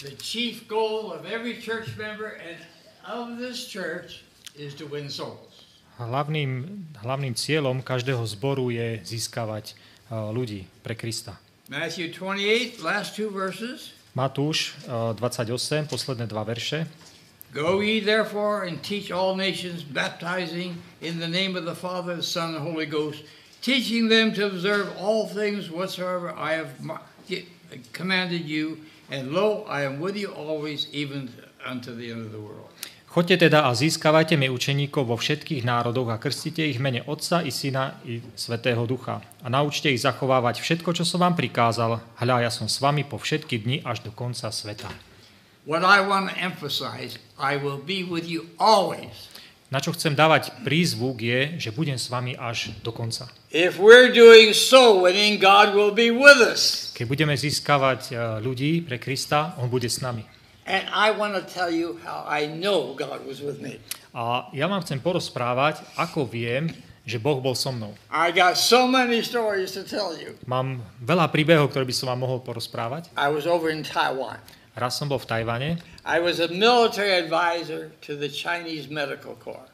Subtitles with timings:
[0.00, 2.56] The chief goal of every church member and
[3.04, 4.24] of this church
[4.56, 5.76] is to win souls.
[6.00, 9.76] Hlavným, hlavným cieľom každého zboru je získavať
[10.08, 11.36] uh, ľudí pre Krista.
[11.68, 13.92] Matthew 28, last two verses.
[14.16, 16.88] Matúš uh, 28, posledné dva verše.
[17.52, 22.24] Go ye therefore and teach all nations, baptizing in the name of the Father, the
[22.24, 23.20] Son, and the Holy Ghost,
[23.60, 26.72] teaching them to observe all things whatsoever I have
[27.92, 28.80] commanded you.
[29.10, 31.34] And lo, I am with you always, even
[31.66, 32.70] unto the end of the world.
[33.10, 37.50] Choďte teda a získavajte mi učeníkov vo všetkých národoch a krstite ich mene Otca i
[37.50, 39.18] Syna i Svetého Ducha.
[39.42, 41.98] A naučte ich zachovávať všetko, čo som vám prikázal.
[42.22, 44.86] Hľa, ja som s vami po všetky dni až do konca sveta.
[45.66, 49.26] What I want to emphasize, I will be with you always.
[49.74, 53.26] Na čo chcem dávať prízvuk je, že budem s vami až do konca.
[53.50, 56.94] If we're doing soul winning, God will be with us.
[56.94, 60.22] Keď budeme získavať eh, ľudí pre Krista, On bude s nami.
[60.70, 63.82] And I want to tell you how I know God was with me.
[64.14, 66.70] A ja vám chcem porozprávať, ako viem,
[67.02, 67.90] že Boh bol so mnou.
[68.06, 70.38] I got so many stories to tell you.
[70.46, 73.10] Mám veľa príbehov, ktoré by som vám mohol porozprávať.
[73.18, 74.38] I was over in Taiwan.
[74.78, 75.70] Raz som bol v Tajvane,
[76.06, 79.66] I was a military advisor to the Chinese Medical Corps.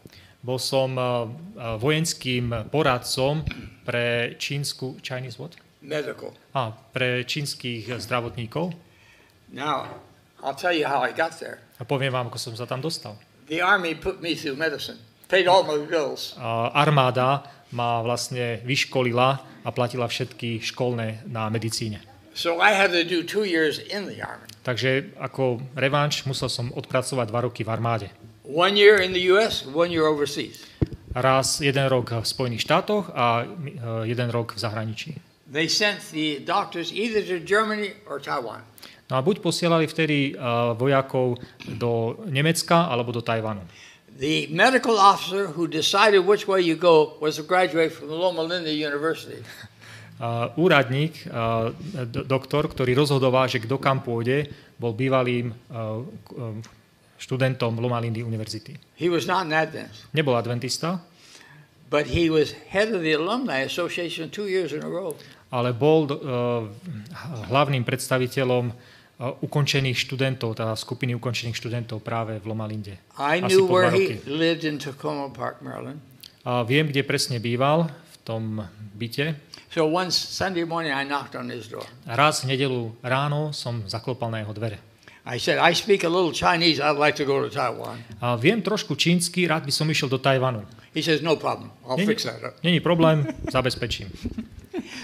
[0.46, 3.42] Bol som eh, eh, vojenským poradcom
[3.82, 5.58] pre čínsku, Chinese what?
[5.82, 6.30] Medical.
[6.54, 8.74] A, pre čínskych zdravotníkov.
[9.50, 10.02] Now,
[10.42, 11.58] I'll tell you how I got there.
[11.78, 13.18] A poviem vám, ako som sa tam dostal.
[13.46, 14.98] The Army put me through medicine,
[15.30, 16.34] paid all my bills.
[16.38, 19.28] A armáda ma vlastne vyškolila
[19.66, 22.02] a platila všetky školné na medicíne.
[22.36, 24.46] So I had to do two years in the Army.
[24.66, 28.10] Takže ako revanš musel som odpracovať dva roky v armáde.
[28.46, 30.62] One year in the U.S., one year overseas.
[31.10, 35.10] Raz jeden rok v Spojených štátoch a e, jeden rok v zahraničí.
[35.50, 38.62] They sent the doctors either to Germany or Taiwan.
[39.10, 41.38] No a buď posielali vtedy uh, vojakov
[41.78, 43.62] do Nemecka alebo do Tajvanu.
[44.18, 48.72] The medical officer who decided which way you go was a graduate from Loma Linda
[48.72, 49.42] University.
[50.16, 51.70] Uh, úradník, uh,
[52.08, 54.48] do, doktor, ktorý rozhodoval, že kto kam pôjde,
[54.80, 56.00] bol bývalým uh,
[57.18, 58.76] študentom Loma Lindy univerzity.
[58.96, 61.00] He was not an Adventist, Nebol adventista,
[61.90, 65.16] but he was head of the Alumni Association two years in a row.
[65.46, 66.66] ale bol uh,
[67.48, 72.98] hlavným predstaviteľom uh, ukončených študentov, teda skupiny ukončených študentov práve v Loma Linde.
[73.14, 76.02] I Asi knew where he lived in Tacoma Park, Maryland.
[76.42, 78.42] A viem, kde presne býval, v tom
[78.98, 79.38] byte.
[79.70, 81.86] So one Sunday morning, I knocked on his door.
[82.06, 84.82] Raz v nedelu ráno som zaklopal na jeho dvere.
[85.26, 86.78] I said, I speak a little Chinese.
[86.78, 87.98] I'd like to go to Taiwan.
[88.22, 90.62] A viem trošku čínsky, rád by som išiel do Tajvanu.
[90.94, 91.70] He says, no problem.
[91.82, 92.54] I'll Není, fix that up.
[92.62, 94.08] není problém, zabezpečím.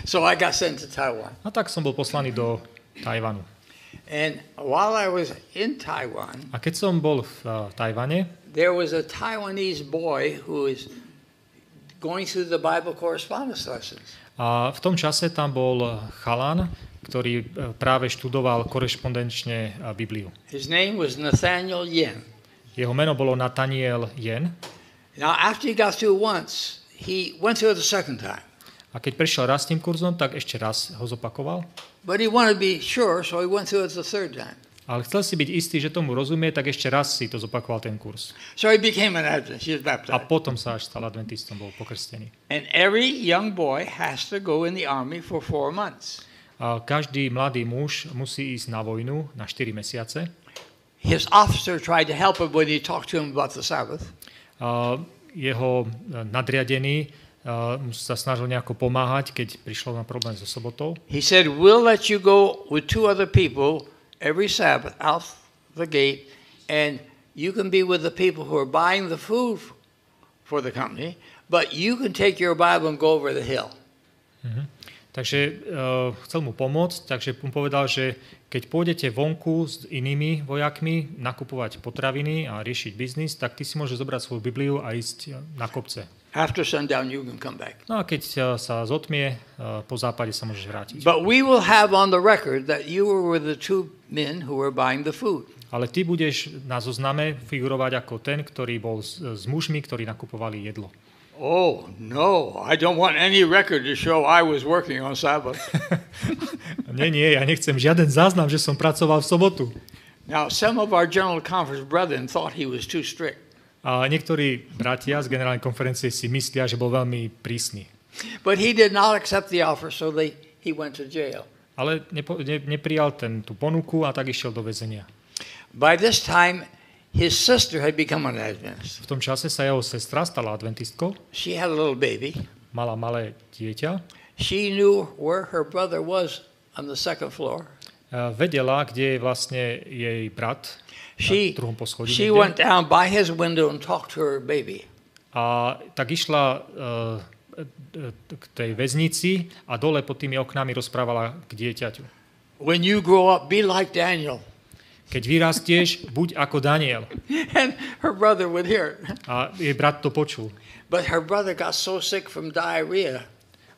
[0.05, 1.33] So I got sent to Taiwan.
[1.44, 2.60] A tak som bol poslaný do
[3.03, 3.43] Tajvanu.
[4.10, 8.93] And while I was in Taiwan, A keď som bol v uh, Tajvane, there was
[8.93, 10.87] a Taiwanese boy who is
[12.04, 14.15] going through the Bible correspondence lessons.
[14.38, 16.69] A v tom čase tam bol chalan,
[17.03, 17.44] ktorý uh,
[17.76, 20.31] práve študoval korešpondenčne uh, Bibliu.
[20.48, 22.22] His name was Nathaniel Yin.
[22.72, 24.54] Jeho meno bolo Nathaniel Yen.
[25.19, 28.41] Now, after he got through once, he went through it the second time.
[28.92, 31.65] A keď prešiel raz tým kurzom, tak ešte raz ho zopakoval.
[32.04, 34.56] But he wanted to be sure, so he went through it the third time.
[34.82, 37.94] Ale chcel si byť istý, že tomu rozumie, tak ešte raz si to zopakoval ten
[38.03, 38.34] kurz.
[38.59, 39.62] So he became an Adventist.
[39.62, 40.26] He was A baptized.
[40.26, 42.34] potom sa až stal adventistom, bol pokrstený.
[42.50, 46.26] And every young boy has to go in the army for four months.
[46.59, 50.26] A každý mladý muž musí ísť na vojnu na 4 mesiace.
[51.03, 54.10] His officer tried to help him when he talked to him about the Sabbath.
[54.62, 54.98] A
[55.34, 55.87] jeho e,
[56.26, 57.10] nadriadený
[57.42, 60.94] a, mu sa snažil nejako pomáhať, keď prišlo na problém so sobotou.
[61.10, 63.91] He said, We'll let you go with two other people
[64.22, 65.27] every Sabbath out
[65.75, 66.31] the gate,
[66.71, 67.00] and
[67.34, 69.59] you can be with the people who are buying the food
[70.44, 71.19] for the company,
[71.50, 73.71] but you can take your Bible and go over the hill.
[75.12, 78.16] Takže uh, chcel mu pomôcť, takže mu povedal, že
[78.49, 84.01] keď pôjdete vonku s inými vojakmi nakupovať potraviny a riešiť biznis, tak ty si môžeš
[84.01, 86.09] zobrať svoju Bibliu a ísť na kopce.
[86.32, 87.84] After sundown, you can come back.
[87.92, 90.98] No a keď sa zotmie, uh, po západe sa môžeš vrátiť.
[91.04, 94.56] But we will have on the record that you were with the two men who
[94.56, 95.44] were buying the food.
[95.68, 100.64] Ale ty budeš na zozname figurovať ako ten, ktorý bol s, s mužmi, ktorí nakupovali
[100.64, 100.88] jedlo.
[101.36, 105.60] Oh, no, I don't want any record to show I was working on Sabbath.
[106.96, 109.64] nie, nie, ja nechcem žiaden záznam, že som pracoval v sobotu.
[110.28, 113.41] now, some of our General Conference brethren thought he was too strict.
[113.82, 117.90] A niektorí bratia z generálnej konferencie si myslia, že bol veľmi prísny.
[118.46, 121.42] But he did not accept the offer, so they, he went to jail.
[121.72, 125.08] ale nepo, ne, neprijal ten, tú ponuku a tak išiel do väzenia.
[125.72, 126.68] By this time,
[127.16, 129.00] his sister had become an Adventist.
[129.02, 132.36] V tom čase sa jeho sestra stala adventistkou, She had a little baby.
[132.76, 134.04] mala malé dieťa,
[134.36, 136.44] She knew where her brother was
[136.76, 137.66] on the second floor.
[138.12, 140.76] a vedela, kde je vlastne jej brat
[141.16, 141.54] She,
[142.06, 142.36] she niekde.
[142.36, 144.88] went down by his window and talked to her baby.
[145.32, 147.20] A tak išla uh,
[148.32, 152.04] k tej väznici a dole pod tými oknami rozprávala k dieťaťu.
[152.60, 154.41] When you grow up, be like Daniel.
[155.12, 157.04] Keď vyrastieš, buď ako Daniel.
[157.58, 158.97] And her brother would hear.
[159.28, 160.48] A jej brat to počul.
[160.88, 163.24] But her brother got so sick from diarrhea,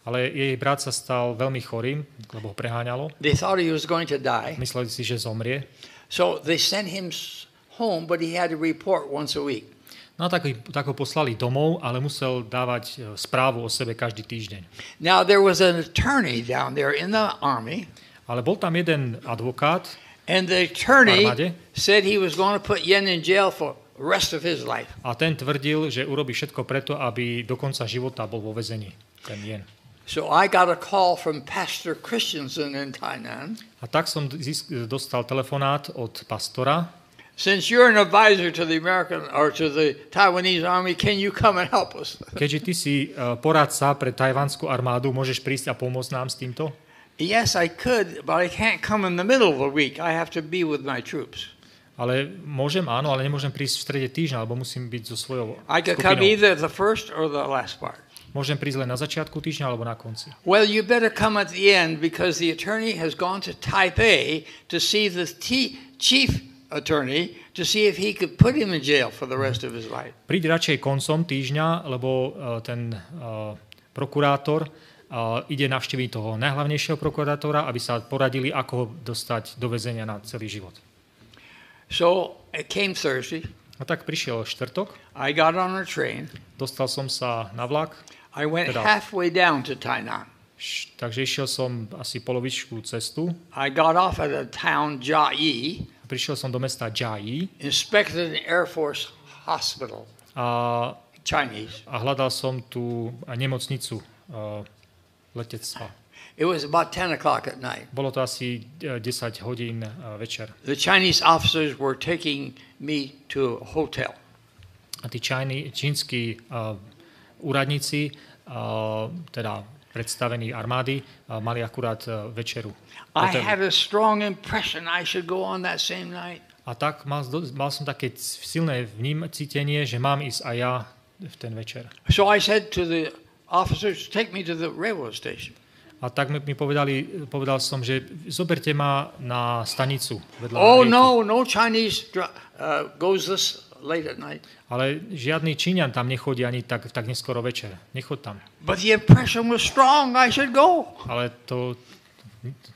[0.05, 3.09] Ale jej brat sa stal veľmi chorým, lebo ho preháňalo.
[3.25, 4.53] they thought he was going to die.
[4.61, 5.65] Mysleli si, že zomrie.
[6.15, 7.11] So they sent him
[7.75, 9.67] home, but he had to report once a week.
[10.15, 14.63] No tak, tak ho poslali domov, ale musel dávať e, správu o sebe každý týždeň.
[15.03, 17.91] Now, there was an attorney down there in the army,
[18.31, 19.91] Ale bol tam jeden advokát
[20.31, 21.27] and the attorney
[21.75, 24.87] said he was going to put Yen in jail for the rest of his life.
[25.03, 28.95] a ten tvrdil, že urobí všetko preto, aby do konca života bol vo väzení.
[29.27, 29.67] Ten jen.
[30.07, 33.57] So I got a call from Pastor Christensen in Tainan.
[33.81, 34.29] A tak som
[34.89, 36.93] dostal telefonát od pastora,
[37.37, 41.59] Since you're an advisor to the American or to the Taiwanese army, can you come
[41.59, 42.15] and help us?
[42.39, 46.71] keďže ty si e, poradca pre tajvanskú armádu, môžeš prísť a pomôcť nám s týmto?
[47.19, 49.99] Yes, I could, but I can't come in the middle of the week.
[49.99, 51.51] I have to be with my troops.
[51.99, 55.83] Ale môžem, áno, ale nemôžem prísť v strede týždňa, lebo musím byť so svojou I
[55.83, 56.31] could come skupinou.
[56.31, 58.03] either the first or the last part.
[58.35, 60.35] Môžem prísť len na začiatku týždňa alebo na konci.
[60.43, 64.83] Well, you better come at the end because the attorney has gone to Taipei to
[64.83, 65.23] see the
[66.03, 66.43] chief
[66.75, 69.87] attorney to see if he could put him in jail for the rest of his
[69.87, 70.11] life.
[70.27, 73.55] Príď radšej koncom týždňa, lebo uh, ten uh,
[73.95, 80.03] prokurátor uh, ide navštíviť toho najhlavnejšieho prokurátora, aby sa poradili, ako ho dostať do väzenia
[80.03, 80.75] na celý život.
[81.87, 83.47] So it came Thursday.
[83.79, 86.31] A tak prišiel štvrtok, I got on a train.
[86.55, 87.95] dostal som sa na vlak,
[88.35, 90.27] I went Teda- halfway down to Tainan.
[90.97, 93.35] takže išiel som asi polovičku cestu.
[93.53, 98.67] I got off at a town, Jiayi, Prišiel som do mesta Jai inspected an Air
[98.67, 99.09] Force
[99.47, 100.95] hospital, a,
[101.25, 101.83] Chinese.
[101.87, 104.65] a hľadal som tú nemocnicu uh,
[105.35, 105.91] letectva.
[106.37, 107.87] It was about 10 o'clock at night.
[107.93, 110.51] Bolo to asi eh, 10 hodín eh, večer.
[110.65, 114.15] The Chinese officers were taking me to a hotel.
[115.03, 115.21] A tí
[115.73, 116.77] čínsky uh,
[117.41, 122.75] úradníci, uh, teda predstavení armády, uh, mali akurát uh, večeru.
[123.15, 126.43] I had a strong impression I should go on that same night.
[126.67, 127.23] A tak mal,
[127.53, 130.73] mal som také silné vním, cítenie, že mám ísť aj ja
[131.21, 131.87] v ten večer.
[132.09, 133.13] So I said to the
[133.53, 135.55] officers, take me to the railroad station.
[136.03, 140.91] A tak mi, mi povedali, povedal som, že zoberte ma na stanicu vedľa Oh, rieky.
[140.91, 144.41] no, no Chinese uh, goes this late at night.
[144.73, 147.77] Ale žiadny Číňan tam nechodí ani tak, tak neskoro večer.
[147.93, 148.41] Nechod tam.
[148.65, 150.89] But the impression was strong, I should go.
[151.05, 151.77] Ale to,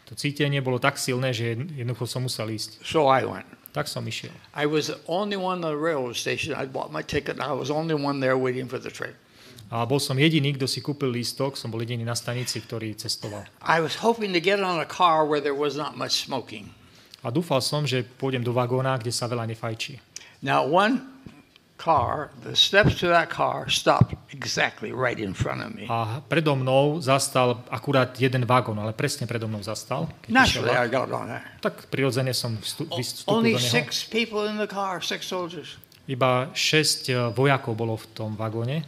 [0.05, 2.84] to cítenie bolo tak silné, že jednoducho som musel ísť.
[2.84, 3.49] So I went.
[3.72, 4.32] Tak som išiel.
[4.52, 6.52] I was the only one at the railroad station.
[6.52, 9.16] I bought my ticket and I was the only one there waiting for the train.
[9.69, 13.44] A bol som jediný, kto si kúpil lístok, som bol jediný na stanici, ktorý cestoval.
[13.61, 16.72] I was hoping to get on a car where there was not much smoking.
[17.20, 20.00] A dúfal som, že pôjdem do vagóna, kde sa veľa nefajčí.
[20.42, 21.18] Now, one
[21.78, 25.87] car, the steps to that car stopped exactly right in front of me.
[25.88, 30.11] A predo mnou zastal akurát jeden vagón, ale presne predo mnou zastal.
[30.26, 30.71] Keď Naturally.
[30.75, 31.47] I got on there.
[31.62, 33.71] Tak prirodzene som vystúpil Only do neho.
[33.71, 35.78] six people in the car, six soldiers.
[36.11, 38.83] Iba šesť e, vojakov bolo v tom vagóne.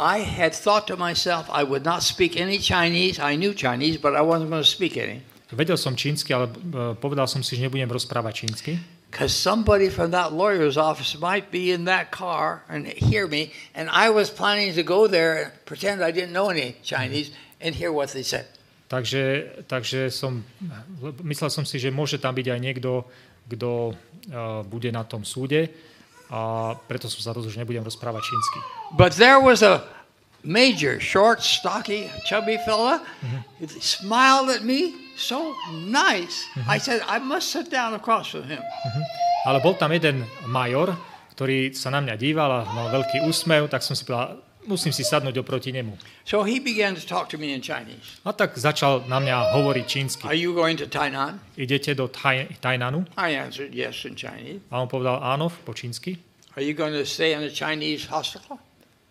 [0.00, 3.20] I had thought to myself I would not speak any Chinese.
[3.20, 5.20] I knew Chinese, but I wasn't going to speak any.
[5.50, 8.72] Vedel som čínsky, ale e, povedal som si, že nebudem rozprávať čínsky,
[9.10, 13.50] Because somebody from that lawyer's office might be in that car and hear me.
[13.74, 17.74] And I was planning to go there and pretend I didn't know any Chinese and
[17.74, 18.46] hear what they said.
[18.90, 19.22] Takže,
[19.70, 20.42] takže som,
[21.22, 23.06] myslel som si, že môže tam byť aj niekto,
[23.46, 25.70] kto uh, bude na tom súde
[26.30, 28.58] a preto som sa rozhodol, že nebudem rozprávať čínsky.
[28.94, 29.86] But there was a
[30.44, 33.02] major, short, stocky, chubby fella.
[33.58, 36.44] He smiled at me, so nice.
[36.68, 38.62] I said, I must sit down across from him.
[39.46, 40.96] Ale bol tam jeden major,
[41.36, 45.00] ktorý sa na mňa díval a mal veľký úsmev, tak som si povedal, musím si
[45.00, 45.96] sadnúť oproti nemu.
[46.28, 48.20] So he began to talk to me in Chinese.
[48.28, 50.24] A tak začal na mňa hovoriť čínsky.
[50.28, 51.40] Are you going to Tainan?
[51.56, 53.08] Idete do Taj- Tajnanu?
[53.16, 54.60] I answered yes in Chinese.
[54.68, 56.20] A on povedal áno po čínsky.
[56.56, 58.60] Are you going to stay in a Chinese hostel?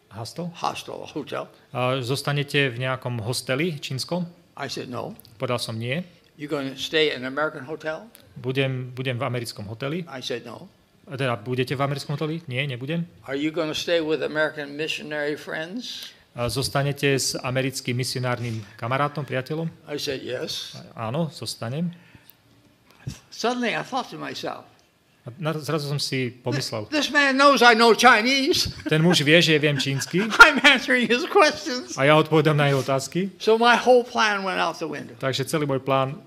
[0.10, 0.50] Hostel.
[0.58, 1.46] Hostel, hotel.
[1.70, 4.26] A zostanete v nejakom hosteli čínskom?
[4.58, 5.14] I said no.
[5.38, 6.02] Povedal som nie.
[6.40, 8.08] You going to stay in an American hotel?
[8.40, 10.08] Budem, budem v americkom hoteli.
[10.08, 10.72] I said, No.
[11.10, 12.40] Teda budete v americkom hoteli?
[12.48, 13.04] Nie, nebudem.
[13.28, 16.16] Are you going to stay with American missionary friends?
[16.38, 19.68] A Zostanete s americkým misionárnym kamarátom, priateľom?
[19.90, 20.78] I said, Yes.
[20.96, 21.92] Áno, zostanem.
[23.34, 24.69] Suddenly I thought to myself,
[25.38, 28.72] na- zrazu som si pomyslel, This man knows I know Chinese.
[28.90, 31.94] ten muž vie, že viem čínsky I'm answering his questions.
[31.94, 33.30] a ja odpovedám na jeho otázky.
[33.38, 35.14] So my whole plan went out the window.
[35.20, 36.18] Takže celý môj plán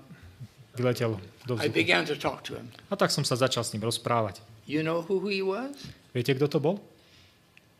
[0.77, 1.73] vyletel do I vzduchu.
[1.75, 2.71] began to talk to him.
[2.87, 4.39] A tak som sa začal s ním rozprávať.
[4.63, 5.75] You know who he was?
[6.15, 6.79] Viete, kto to bol?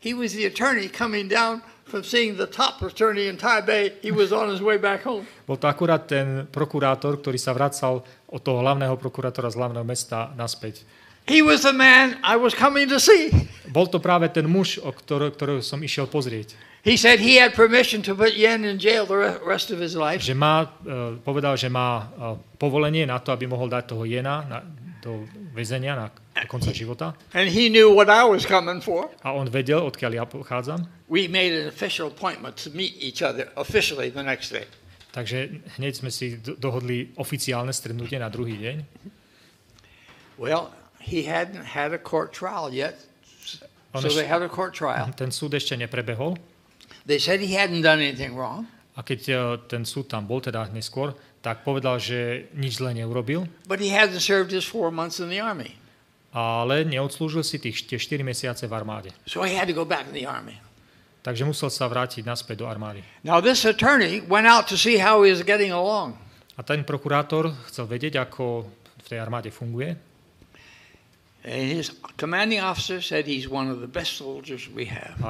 [0.04, 3.96] He was the attorney coming down from seeing the top attorney in Taipei.
[4.04, 5.24] He was on his way back home.
[5.48, 10.28] Bol to akurát ten prokurátor, ktorý sa vracal od toho hlavného prokurátora z hlavného mesta
[10.36, 10.84] naspäť.
[11.28, 13.32] He was the man I was coming to see.
[13.72, 16.54] Bol to práve ten muž, o ktorého, ktorého som išiel pozrieť.
[16.84, 19.96] He said he had permission to put Yen in jail the re- rest of his
[19.96, 20.20] life.
[20.20, 24.44] Že má, e, povedal, že má e, povolenie na to, aby mohol dať toho jena
[24.44, 24.60] na,
[25.00, 25.24] do
[25.56, 27.16] väzenia na do konca života.
[27.32, 29.08] And he knew what I was coming for.
[29.24, 30.84] A on vedel, odkiaľ ja pochádzam.
[31.08, 34.68] We made an official appointment to meet each other officially the next day.
[35.16, 38.78] Takže hneď sme si do- dohodli oficiálne stretnutie na druhý deň.
[40.36, 40.74] Well,
[41.04, 42.96] he hadn't had a court trial yet.
[43.94, 45.12] So they had a court trial.
[45.14, 46.40] Ten súd ešte neprebehol.
[47.06, 49.36] They said he hadn't done anything wrong, A keď e,
[49.68, 51.12] ten súd tam bol, teda neskôr,
[51.44, 55.44] tak povedal, že nič zle neurobil, but he hadn't served his four months in the
[55.44, 55.76] army.
[56.34, 59.14] ale neodslúžil si tých, tie 4 mesiace v armáde.
[59.30, 60.58] So he had to go back in the army.
[61.24, 63.00] Takže musel sa vrátiť naspäť do armády.
[63.24, 66.18] Now, this attorney went out to see how he was getting along.
[66.58, 68.68] A ten prokurátor chcel vedieť, ako
[69.04, 69.96] v tej armáde funguje.
[71.44, 71.52] A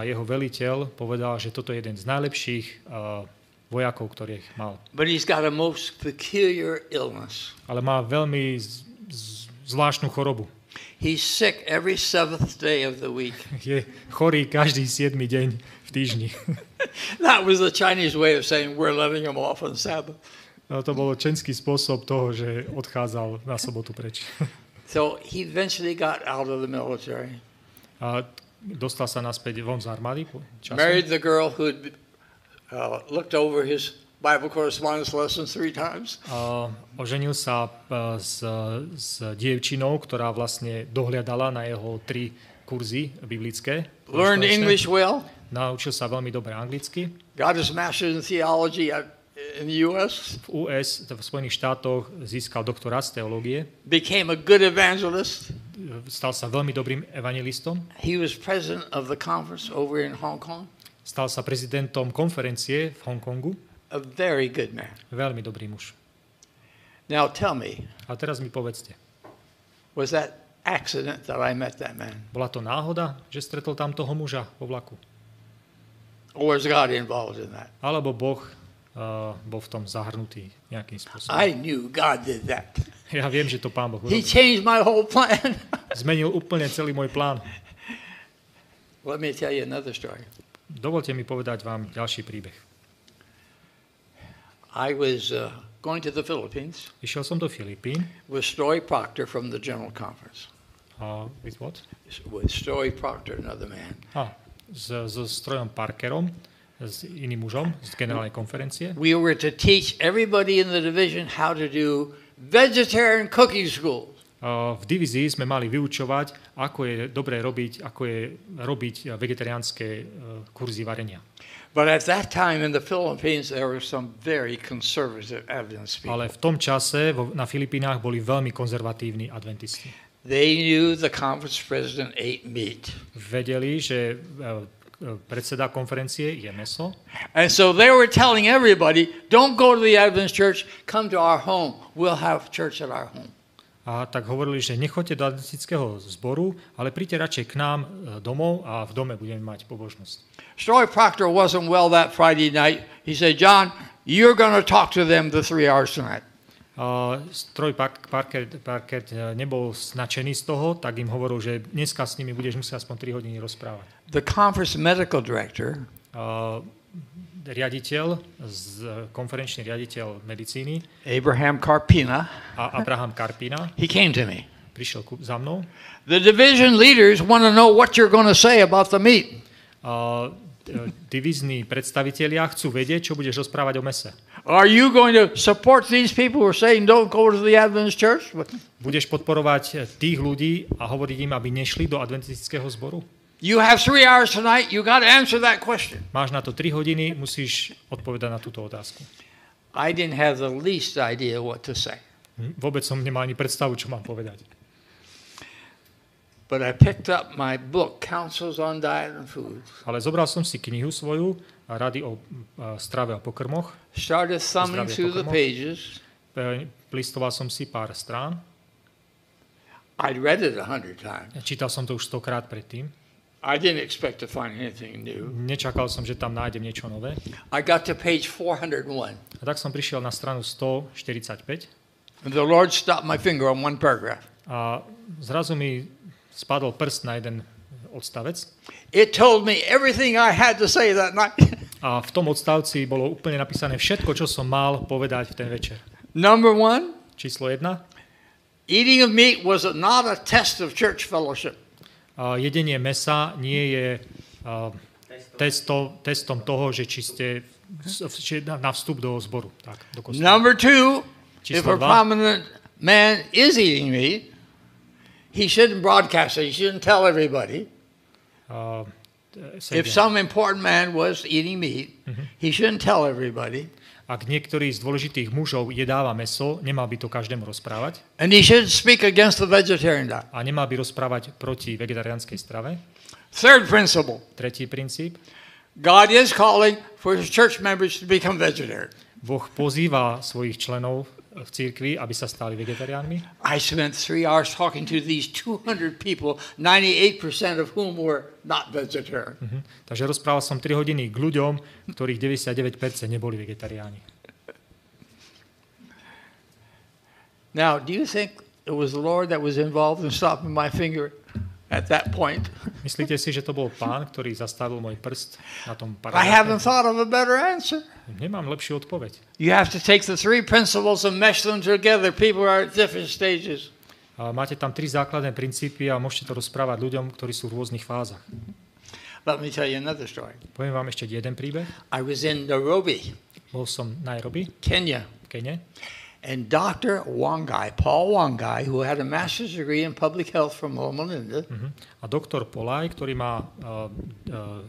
[0.05, 3.25] jeho veliteľ povedal, že toto je jeden z najlepších uh,
[3.73, 4.77] vojakov, ktorých mal.
[4.93, 7.57] But he's got a most peculiar illness.
[7.65, 10.45] Ale má veľmi z, z, zvláštnu chorobu.
[11.01, 13.35] He's sick every seventh day of the week.
[13.65, 13.81] Je
[14.13, 16.29] chorý každý 7 deň v týždni.
[17.25, 20.21] That was the Chinese way of saying we're letting him off on Sabbath.
[20.69, 24.21] A to bol čenský spôsob toho, že odchádzal na sobotu preč.
[24.93, 27.41] So he eventually got out of the military,
[27.97, 28.21] A
[28.61, 30.29] dostal sa naspäť von z armády
[30.61, 30.77] času.
[30.77, 31.97] married the girl who'd
[32.69, 38.39] uh, looked over his Bible correspondence lessons three times, A oženil sa e, s,
[38.95, 42.31] s dievčinou, ktorá vlastne dohliadala na jeho tri
[42.63, 43.89] kurzy biblické.
[44.07, 44.45] learned.
[44.47, 47.11] English well, Naučil sa veľmi dobre anglicky.
[47.35, 49.09] got his master's in theology at,
[49.59, 53.65] in the U.S., V US, v Spojených štátoch, získal doktorát z teológie.
[53.85, 55.53] became a good evangelist.
[56.09, 57.81] Stal sa veľmi dobrým evangelistom.
[57.99, 60.65] He was president of the conference over in Hong Kong.
[61.03, 63.51] Stal sa prezidentom konferencie v Hongkongu.
[63.91, 64.89] A very good man.
[65.13, 65.93] Veľmi dobrý muž.
[67.11, 68.95] Now tell me, A teraz mi povedzte,
[69.93, 72.15] was that accident that I met that man?
[72.31, 74.95] bola to náhoda, že stretol tam toho muža vo vlaku?
[76.33, 77.69] Or was God involved in that?
[77.83, 78.41] Alebo Boh
[78.95, 81.33] uh, bol v tom zahrnutý nejakým spôsobom?
[81.33, 82.73] I knew God did that.
[83.13, 84.25] Ja viem, že to Pán Boh He urobil.
[84.25, 85.53] changed my whole plan.
[85.93, 87.37] Zmenil úplne celý môj plán.
[89.05, 90.25] Let me tell you another story.
[90.65, 92.55] Dovolte mi povedať vám ďalší príbeh.
[94.73, 95.53] I was uh,
[95.85, 98.01] going to the Philippines Išiel som do Filipín.
[98.25, 100.49] with Story Proctor from the General Conference.
[100.97, 101.85] Uh, with what?
[102.25, 103.93] With Story Proctor, another man.
[104.17, 104.33] A,
[104.73, 106.33] s, so strojom Parkerom,
[106.81, 108.97] s iným mužom z generálnej konferencie.
[108.97, 114.13] We were to teach everybody in the division how to do vegetarian cooking school.
[114.43, 118.19] Uh, v divízii sme mali vyučovať, ako je dobré robiť, ako je
[118.59, 120.03] robiť uh, vegetariánske uh,
[120.51, 121.23] kurzy varenia.
[121.71, 126.19] But at that time in the Philippines, there were some very conservative Adventist people.
[126.19, 129.89] Ale v tom čase vo, na Filipínach boli veľmi konzervatívni adventisti.
[130.27, 132.91] They knew the conference president ate meat.
[133.15, 134.67] Vedeli, že uh,
[135.27, 136.93] predseda konferencie je meso
[137.33, 141.37] And so they were telling everybody, don't go to the Adventist church, come to our
[141.37, 141.75] home.
[141.95, 143.31] We'll have church at our home.
[143.83, 147.87] a tak hovorili, že nechoďte do adventistického zboru, ale príďte radšej k nám uh,
[148.23, 150.23] domov a v dome budeme mať pobožnosť.
[150.55, 152.87] Story Proctor wasn't well that Friday night.
[153.03, 153.75] He said, John,
[154.07, 156.23] you're going to talk to them the three hours tonight.
[157.29, 162.17] Stroj Park- Parker, Parker eh, nebol značený z toho, tak im hovoril, že dneska s
[162.17, 163.85] nimi budeš musieť aspoň 3 hodiny rozprávať.
[164.09, 165.85] The conference medical director
[166.17, 166.61] A
[167.43, 168.65] riaditeľ, z,
[169.11, 174.49] konferenčný riaditeľ medicíny Abraham Carpina, a Abraham Karpina he came to me.
[174.73, 175.61] prišiel ku, za mnou.
[176.09, 179.45] The division leaders want to know what you're going to say about the meat.
[179.85, 180.33] A
[180.65, 184.09] e, divízni predstavitelia chcú vedieť, čo budeš rozprávať o mese.
[184.43, 187.95] Are you going to support these people who are saying don't go to the Adventist
[187.95, 188.35] church?
[188.83, 192.99] Budeš podporovať eh, tých ľudí a hovoriť im, aby nešli do adventistického zboru?
[193.39, 194.71] You have three hours tonight.
[194.71, 196.03] You got to answer that question.
[196.11, 199.03] Máš na to 3 hodiny, musíš odpovedať na túto otázku.
[199.75, 201.99] I didn't have the least idea what to say,
[202.35, 204.43] Hm, Vôbec som nemal ani predstavu, čo mám povedať.
[206.51, 209.63] but I picked up my book, Counsels on Diet and Food.
[209.87, 211.33] Ale zobral som si knihu svoju,
[211.67, 212.19] rady o
[212.77, 213.71] strave a pokrmoch.
[213.95, 215.99] Started thumbing through the pages.
[216.35, 218.37] E, Listoval som si pár strán.
[219.99, 221.33] I'd read it a hundred times.
[221.45, 222.89] Čítal som to už stokrát predtým.
[223.43, 225.27] I didn't expect to find anything new.
[225.35, 227.13] Nečakal som, že tam nájdem niečo nové.
[227.51, 229.19] I got to page 401.
[229.41, 231.67] A tak som prišiel na stranu 145
[232.23, 234.23] And the Lord stopped my finger on one paragraph.
[234.47, 234.83] a
[235.19, 235.87] zrazu mi
[236.31, 237.43] spadol prst na jeden
[237.91, 238.47] odstavec.
[238.93, 241.33] It told me everything I had to say that night.
[241.83, 245.81] A v tom odstavci bolo úplne napísané všetko, čo som mal povedať v ten večer.
[246.15, 247.59] Number one, Číslo 1.
[248.71, 251.59] eating of meat was not a test of church fellowship.
[252.15, 253.87] A jedenie mesa nie je
[254.45, 254.71] a,
[255.35, 257.25] testo, testom toho, že či ste
[258.45, 259.49] na vstup do zboru.
[259.65, 260.23] Tak, do kostola.
[260.23, 261.01] Number two,
[261.41, 261.83] if Číslo a 2.
[261.83, 262.45] prominent
[262.79, 264.31] man is eating meat,
[265.33, 266.47] he shouldn't broadcast it.
[266.47, 267.72] He shouldn't tell everybody.
[268.49, 268.55] E,
[269.73, 271.89] If some important man was eating meat,
[272.37, 273.65] he shouldn't tell everybody.
[274.05, 278.69] Ak niektorý z dôležitých mužov jedáva meso, nemal by to každému rozprávať And he shouldn't
[278.69, 280.27] speak against the vegetarian diet.
[280.29, 282.77] a nemal by rozprávať proti vegetariánskej strave.
[283.33, 285.17] Third principle Tretí princíp.
[285.81, 288.93] God is calling for his church members to become vegetarian.
[289.17, 293.41] Boh pozýva svojich členov v cirkvi, aby sa stali vegetariánmi.
[293.41, 299.37] I spent three hours talking to these 200 people, 98% of whom were not vegetarian.
[299.41, 299.59] Mhm.
[299.89, 301.57] Takže rozprával som 3 hodiny k ľuďom,
[301.91, 303.99] ktorých 99% neboli vegetariáni.
[307.53, 311.13] Now, do you think it was the Lord that was involved in stopping my finger
[311.73, 312.45] at that point?
[312.85, 316.63] Myslíte si, že to bol pán, ktorý zastavil môj prst na tom I haven't paragrafe?
[316.63, 317.81] thought of a better answer.
[318.21, 319.17] Nemám lepšiu odpoveď.
[319.41, 322.13] You have to take the three principles and mesh them together.
[322.13, 323.73] People are at different stages.
[324.13, 327.81] A máte tam tri základné princípy a môžete to rozprávať ľuďom, ktorí sú v rôznych
[327.81, 328.21] fázach.
[329.25, 330.35] Let me tell you another story.
[330.53, 331.65] Poviem vám ešte jeden príbeh.
[331.89, 333.15] I was in Nairobi,
[333.55, 335.61] Bol som v Nairobi, Kenya, Kene,
[336.23, 337.03] and Dr.
[337.03, 341.69] Wangai, Paul Wangai, who had a master's degree in public health from Loma Linda, Mhm.
[342.01, 343.91] a doktor Polaj, ktorý má uh,
[344.31, 344.63] uh,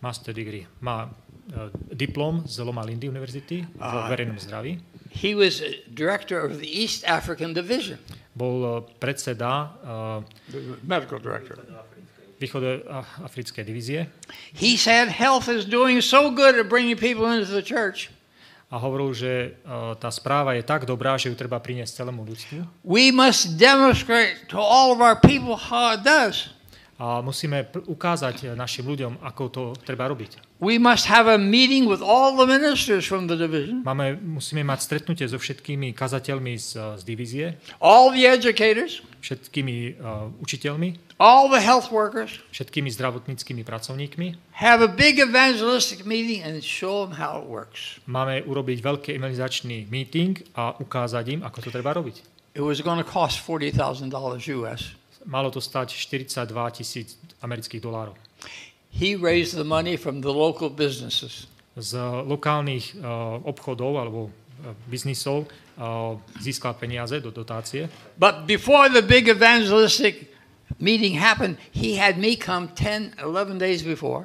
[0.00, 4.76] master degree, má uh, diplom z Loma Lindy univerzity vo A- verejnom zdraví.
[5.10, 7.96] he was uh, director of the East African Division,
[8.36, 10.20] Bol uh, predseda uh,
[10.84, 11.56] medical director.
[12.36, 14.06] východoafrickej divízie
[14.52, 18.12] He said health is doing so good at bringing people into the church.
[18.66, 22.82] A hovoril, že uh, tá správa je tak dobrá, že ju treba priniesť celému ľudstvu.
[22.82, 26.55] We must demonstrate to all of our people how it does.
[26.96, 30.56] A musíme ukázať našim ľuďom, ako to treba robiť.
[30.64, 34.80] We must have a meeting with all the ministers from the division, Máme, musíme mať
[34.80, 37.46] stretnutie so všetkými kazateľmi z, z divízie,
[37.84, 44.56] all the educators, všetkými uh, učiteľmi, all the health workers, všetkými zdravotníckými pracovníkmi.
[44.56, 48.00] have a big evangelistic meeting and show them how it works.
[48.08, 52.36] Máme urobiť veľký evangelizačný meeting a ukázať im, ako to treba robiť.
[52.56, 54.08] It was going to cost $40,000
[54.56, 54.96] US.
[55.26, 58.14] Malo to stať 42 tisíc amerických dolárov.
[58.94, 61.50] He raised the money from the local businesses.
[61.76, 65.44] Z lokálnych uh, obchodov alebo uh, biznisov
[65.76, 67.92] uh, získal peniaze do dotácie.
[68.16, 70.32] But before the big evangelistic
[70.80, 74.24] meeting happened, he had me come 10, 11 days before.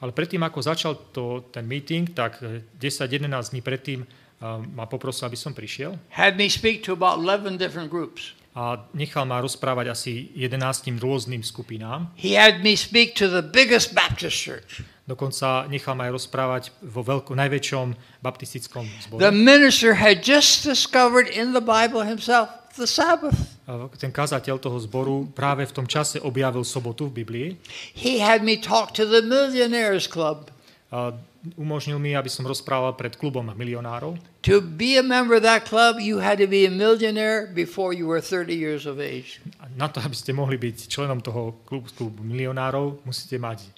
[0.00, 5.24] Ale predtým, ako začal to, ten meeting, tak eh, 10-11 dní predtým uh, ma poprosil,
[5.28, 8.35] aby som prišiel had me speak to about 11 different groups.
[8.56, 12.08] A nechal ma rozprávať asi 11 rôznym skupinám.
[12.16, 14.80] He had me speak to the biggest Baptist church.
[15.04, 17.86] Dokonca nechal ma aj rozprávať vo veľko, najväčšom
[18.24, 19.30] baptistickom The zbore.
[19.30, 22.48] minister had just discovered in the Bible himself
[22.80, 23.60] the Sabbath.
[24.00, 27.48] Ten kazateľ toho zboru práve v tom čase objavil sobotu v Biblii.
[27.92, 30.48] He had me talk to the Millionaires Club.
[30.90, 31.12] A
[31.54, 34.18] umožnil mi, aby som rozprával pred klubom milionárov.
[34.42, 38.10] To be a member of that club, you had to be a millionaire before you
[38.10, 39.38] were 30 years of age.
[39.78, 43.70] Na to, aby ste mohli byť členom toho klubu, klubu milionárov, musíte mať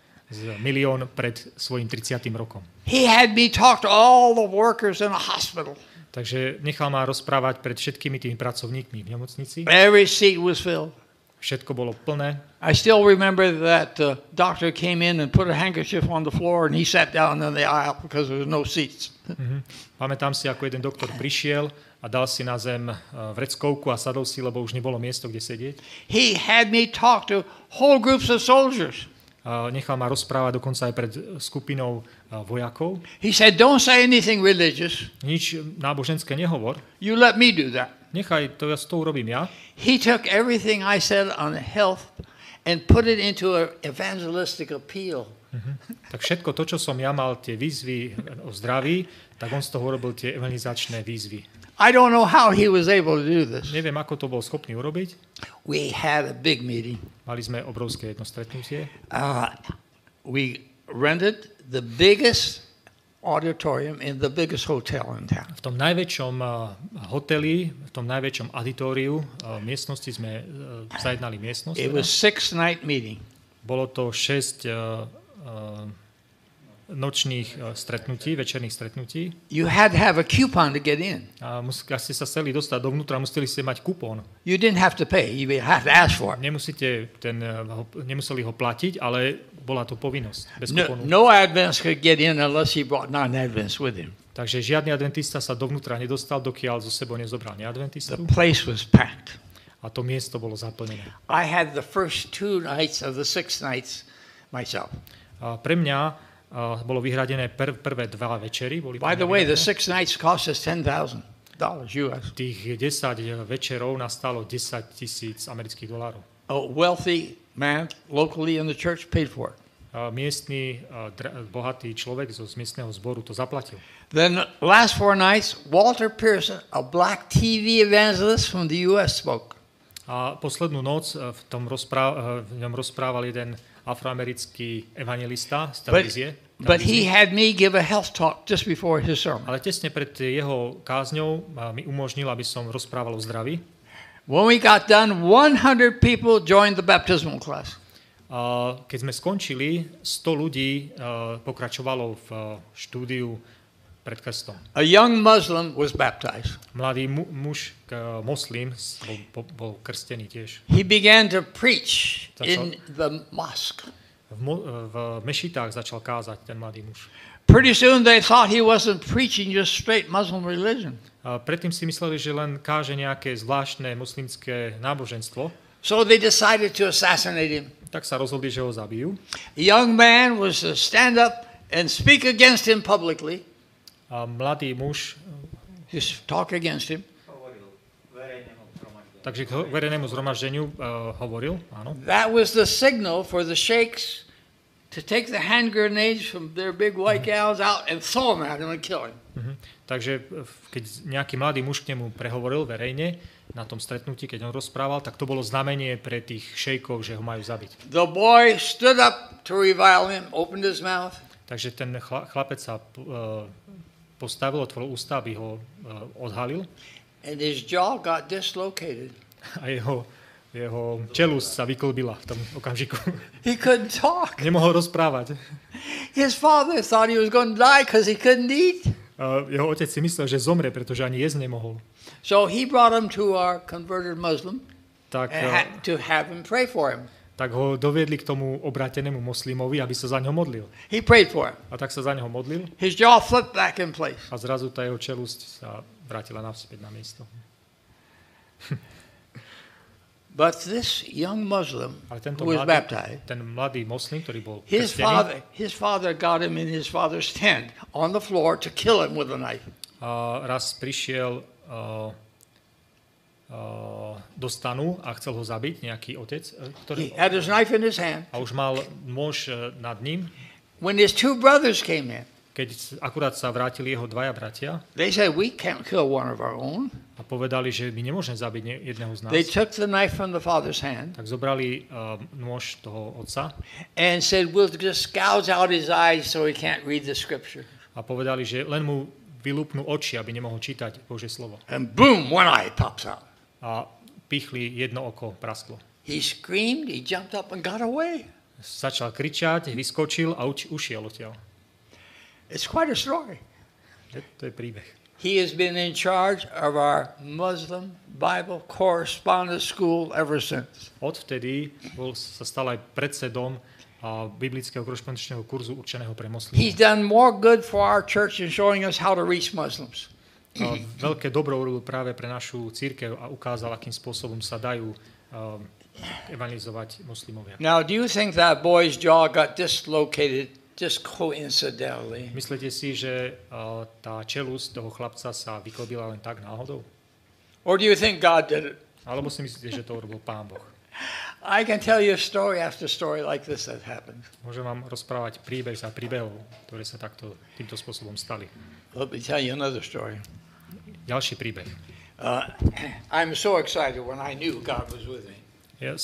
[0.61, 2.21] milión pred svojim 30.
[2.37, 2.61] rokom.
[2.85, 5.77] He had me talk to all the workers in a hospital.
[6.13, 9.65] Takže nechal ma rozprávať pred všetkými tými pracovníkmi v nemocnici.
[9.69, 10.93] Every seat was filled.
[11.39, 12.35] Všetko bolo plné.
[12.59, 16.67] I still remember that the doctor came in and put a handkerchief on the floor
[16.67, 19.15] and he sat down in the aisle because there was no seats.
[19.31, 19.63] Mhm.
[19.99, 21.71] Pamätám si, ako jeden doktor prišiel
[22.03, 22.97] a dal si na zem eh,
[23.35, 25.75] vreckovku a sadol si, lebo už nebolo miesto, kde sedieť.
[26.11, 27.47] He had me talk to
[27.79, 29.07] whole groups of soldiers.
[29.49, 32.99] Nechal ma rozprávať dokonca aj pred skupinou eh, vojakov.
[33.23, 35.09] He said, Don't say anything religious.
[35.23, 36.77] Nič náboženské nehovor.
[36.99, 37.98] You let me do that.
[38.13, 39.49] Nechaj, to ja to urobím ja.
[39.77, 42.09] He took everything I said on health
[42.65, 45.29] and put it into an evangelistic appeal.
[46.13, 48.13] Tak všetko to, čo som ja mal, tie výzvy
[48.45, 49.09] o zdraví,
[49.41, 51.41] tak on z toho urobil tie evangelizačné výzvy.
[51.79, 53.73] I don't know how he was able to do this.
[53.73, 55.15] Neviem, ako to bol schopný urobiť.
[55.65, 57.01] We had a big meeting.
[57.25, 58.93] Mali sme obrovské jedno stretnutie.
[59.09, 59.49] Uh,
[60.27, 62.68] we rented the biggest
[63.23, 65.51] auditorium in the biggest hotel in town.
[65.57, 66.51] V tom najväčšom eh,
[67.11, 70.45] hoteli, v tom najväčšom auditoriu eh, miestnosti sme eh,
[71.03, 71.79] zajednali miestnosť.
[71.79, 71.99] It teda.
[71.99, 73.19] was six night meeting.
[73.67, 74.65] Bolo to 6
[76.89, 79.33] nočných eh, stretnutí, večerných stretnutí.
[79.53, 81.29] You had to have a coupon to get in.
[81.41, 84.25] A mus- ak ste sa chceli dostať dovnútra, museli ste mať kupón.
[84.49, 85.29] You didn't have to pay.
[85.31, 86.41] You had to ask for it.
[86.41, 91.05] Nemusíte ten, ho, nemuseli ho platiť, ale bola to povinnosť bez No, kupónu.
[91.05, 94.17] no Adventist could get in unless he brought non-Adventists with him.
[94.33, 98.23] Takže žiadny adventista sa dovnútra nedostal, dokiaľ zo sebou nezobral The neadventistu.
[98.31, 99.35] place was packed.
[99.83, 101.03] A to miesto bolo zaplnené.
[101.27, 104.07] I had the first two nights of the six nights
[104.55, 104.89] myself.
[105.43, 108.81] A pre mňa a, bolo vyhradené pr- prvé dva večery.
[108.81, 111.23] Boli By the way, the six nights cost us ten thousand
[111.59, 112.31] dollars U.S.
[112.39, 116.23] Tých 10 večerov nastalo 10 tisíc amerických dolárov.
[116.49, 119.59] A wealthy man locally in the church paid for it.
[119.91, 123.81] A miestný a, dra- bohatý človek zo z miestneho zboru to zaplatil.
[124.15, 129.57] Then last four nights, Walter Pearson, a black TV evangelist from the U.S., spoke.
[130.09, 133.57] A poslednú noc v, tom rozprá- e, v ňom rozprával jeden
[133.89, 136.29] afroamerický evangelista z televízie.
[136.61, 139.47] but he had me give a health talk just before his sermon.
[139.47, 143.63] Ale tesne pred jeho kázňou mi umožnil, aby som rozprával o zdraví.
[144.29, 147.81] When we got done, 100 people joined the baptismal class.
[148.29, 150.93] A keď sme skončili, 100 ľudí
[151.49, 152.29] pokračovalo v
[152.77, 153.41] štúdiu
[154.09, 154.57] pred krstom.
[154.73, 156.57] A young Muslim was baptized.
[156.73, 158.73] Mladý mu- muž, k- moslim,
[159.37, 160.65] bol, bol, krstený tiež.
[160.73, 163.85] He began to preach That's in the mosque.
[164.33, 164.45] V,
[164.93, 167.09] v mešitách začal kázať ten mladý muž.
[167.49, 170.97] Pretty soon they thought he wasn't preaching just straight Muslim religion.
[171.25, 176.91] A predtým si mysleli, že len káže nejaké zvláštne muslimské náboženstvo, So they decided to
[176.91, 177.67] assassinate him.
[177.89, 179.17] tak sa rozhodli, že ho zabijú.
[179.57, 183.48] A young man was to stand up and speak against him publicly,
[184.09, 185.17] A mladý muž,
[185.93, 187.05] just talk against him.
[189.19, 191.93] takže k verejnému zhromaždeniu uh, hovoril, áno.
[192.09, 194.25] That was the signal for the sheikhs
[194.89, 198.57] to take the hand grenades from their big white gowns out and throw them at
[198.57, 199.17] him and kill him.
[199.37, 199.53] Mhm.
[199.85, 203.21] Takže v- keď nejaký mladý muž k nemu prehovoril verejne
[203.53, 207.21] na tom stretnutí, keď on rozprával, tak to bolo znamenie pre tých šejkov, že ho
[207.21, 207.91] majú zabiť.
[207.93, 211.17] The boy stood up to revile him, opened his mouth,
[211.49, 213.45] Takže ten chla- chlapec sa uh,
[214.19, 216.67] postavil, otvoril ústa, aby ho uh, odhalil
[217.25, 219.11] and his jaw got dislocated.
[219.63, 220.07] a jeho,
[220.55, 222.97] jeho čelúst sa vyklbila v tom okamžiku.
[223.49, 224.41] He couldn't talk.
[224.43, 225.37] Nemohol rozprávať.
[226.13, 228.85] His father thought he was going to die because he couldn't eat.
[229.19, 231.83] Uh, jeho otec si myslel, že zomre, pretože ani jesť nemohol.
[232.23, 234.63] So he brought him to our converted Muslim
[235.11, 237.09] Tak, uh, to have him pray for him.
[237.39, 240.67] Tak ho doviedli k tomu obrátenému moslimovi, aby sa za ňo modlil.
[240.91, 241.59] He prayed for him.
[241.71, 244.19] A tak sa za neho modlil His jaw flipped back in place.
[244.35, 247.23] a zrazu tá jeho čelusť sa vrátila naspäť na miesto.
[250.39, 254.59] But this young Muslim Ale tento who was mladý, baptized, ten mladý moslim, ktorý bol
[254.67, 258.71] his krstený, father, his father got him in his father's tent on the floor to
[258.71, 259.67] kill him with a knife.
[259.99, 262.15] a raz prišiel uh,
[263.49, 267.73] uh, do stanu a chcel ho zabiť nejaký otec, eh, ktorý, He had his knife
[267.73, 268.29] in his hand.
[268.33, 270.29] a už mal nôž eh, nad ním.
[270.81, 272.25] When his two brothers came in,
[272.59, 276.59] Keď akurát sa vrátili jeho dvaja bratia they said, We can't kill one of our
[276.59, 276.91] own.
[277.15, 280.43] a povedali, že my nemôžeme zabiť jedného z nás, They took the knife from the
[280.43, 283.55] father's hand tak zobrali uh, nôž toho otca
[283.95, 287.63] and said, We'll just gouge out his eyes so he can't read the scripture.
[287.95, 289.07] a povedali, že len mu
[289.39, 291.63] vylúpnú oči, aby nemohol čítať Božie slovo.
[291.71, 293.23] And boom, one eye pops out.
[293.63, 293.91] A
[294.29, 295.79] pichli jedno oko, prasklo.
[296.07, 298.27] He screamed, he jumped up and got away.
[298.59, 301.35] Začal kričať, vyskočil a uč- ušiel odtiaľ.
[302.51, 303.39] It's quite a story.
[304.17, 304.87] To, to je príbeh.
[305.19, 310.95] He has been in charge of our Muslim Bible correspondence school ever since.
[311.03, 313.59] Odvtedy bol, sa stal aj predsedom
[313.99, 316.79] a, biblického korešpondenčného kurzu určeného pre He's moslimov.
[316.79, 320.07] done more good for our church in showing us how to reach Muslims.
[320.99, 325.59] Veľké dobro urobil práve pre našu církev a ukázal, akým spôsobom sa dajú a,
[326.31, 327.59] evangelizovať moslimovia.
[327.59, 332.31] Now, do you think that boy's jaw got dislocated just coincidentally?
[332.35, 336.83] Myslíte si, že a, tá čelúsť toho chlapca sa vyklobila len tak náhodou?
[337.67, 338.79] Or do you think God did it?
[339.09, 340.61] Alebo si myslíte, že to urobil Pán Boh?
[341.43, 344.27] I can tell you story after story like this that happened.
[344.43, 346.35] Môžem vám rozprávať príbeh za príbehov,
[346.67, 348.51] ktoré sa takto, týmto spôsobom stali.
[348.93, 350.19] Let me tell you another story.
[351.09, 351.65] Ďalší príbeh.
[352.21, 352.45] Uh,
[353.17, 355.41] I'm so excited when I knew God was with me.
[355.79, 355.95] Ja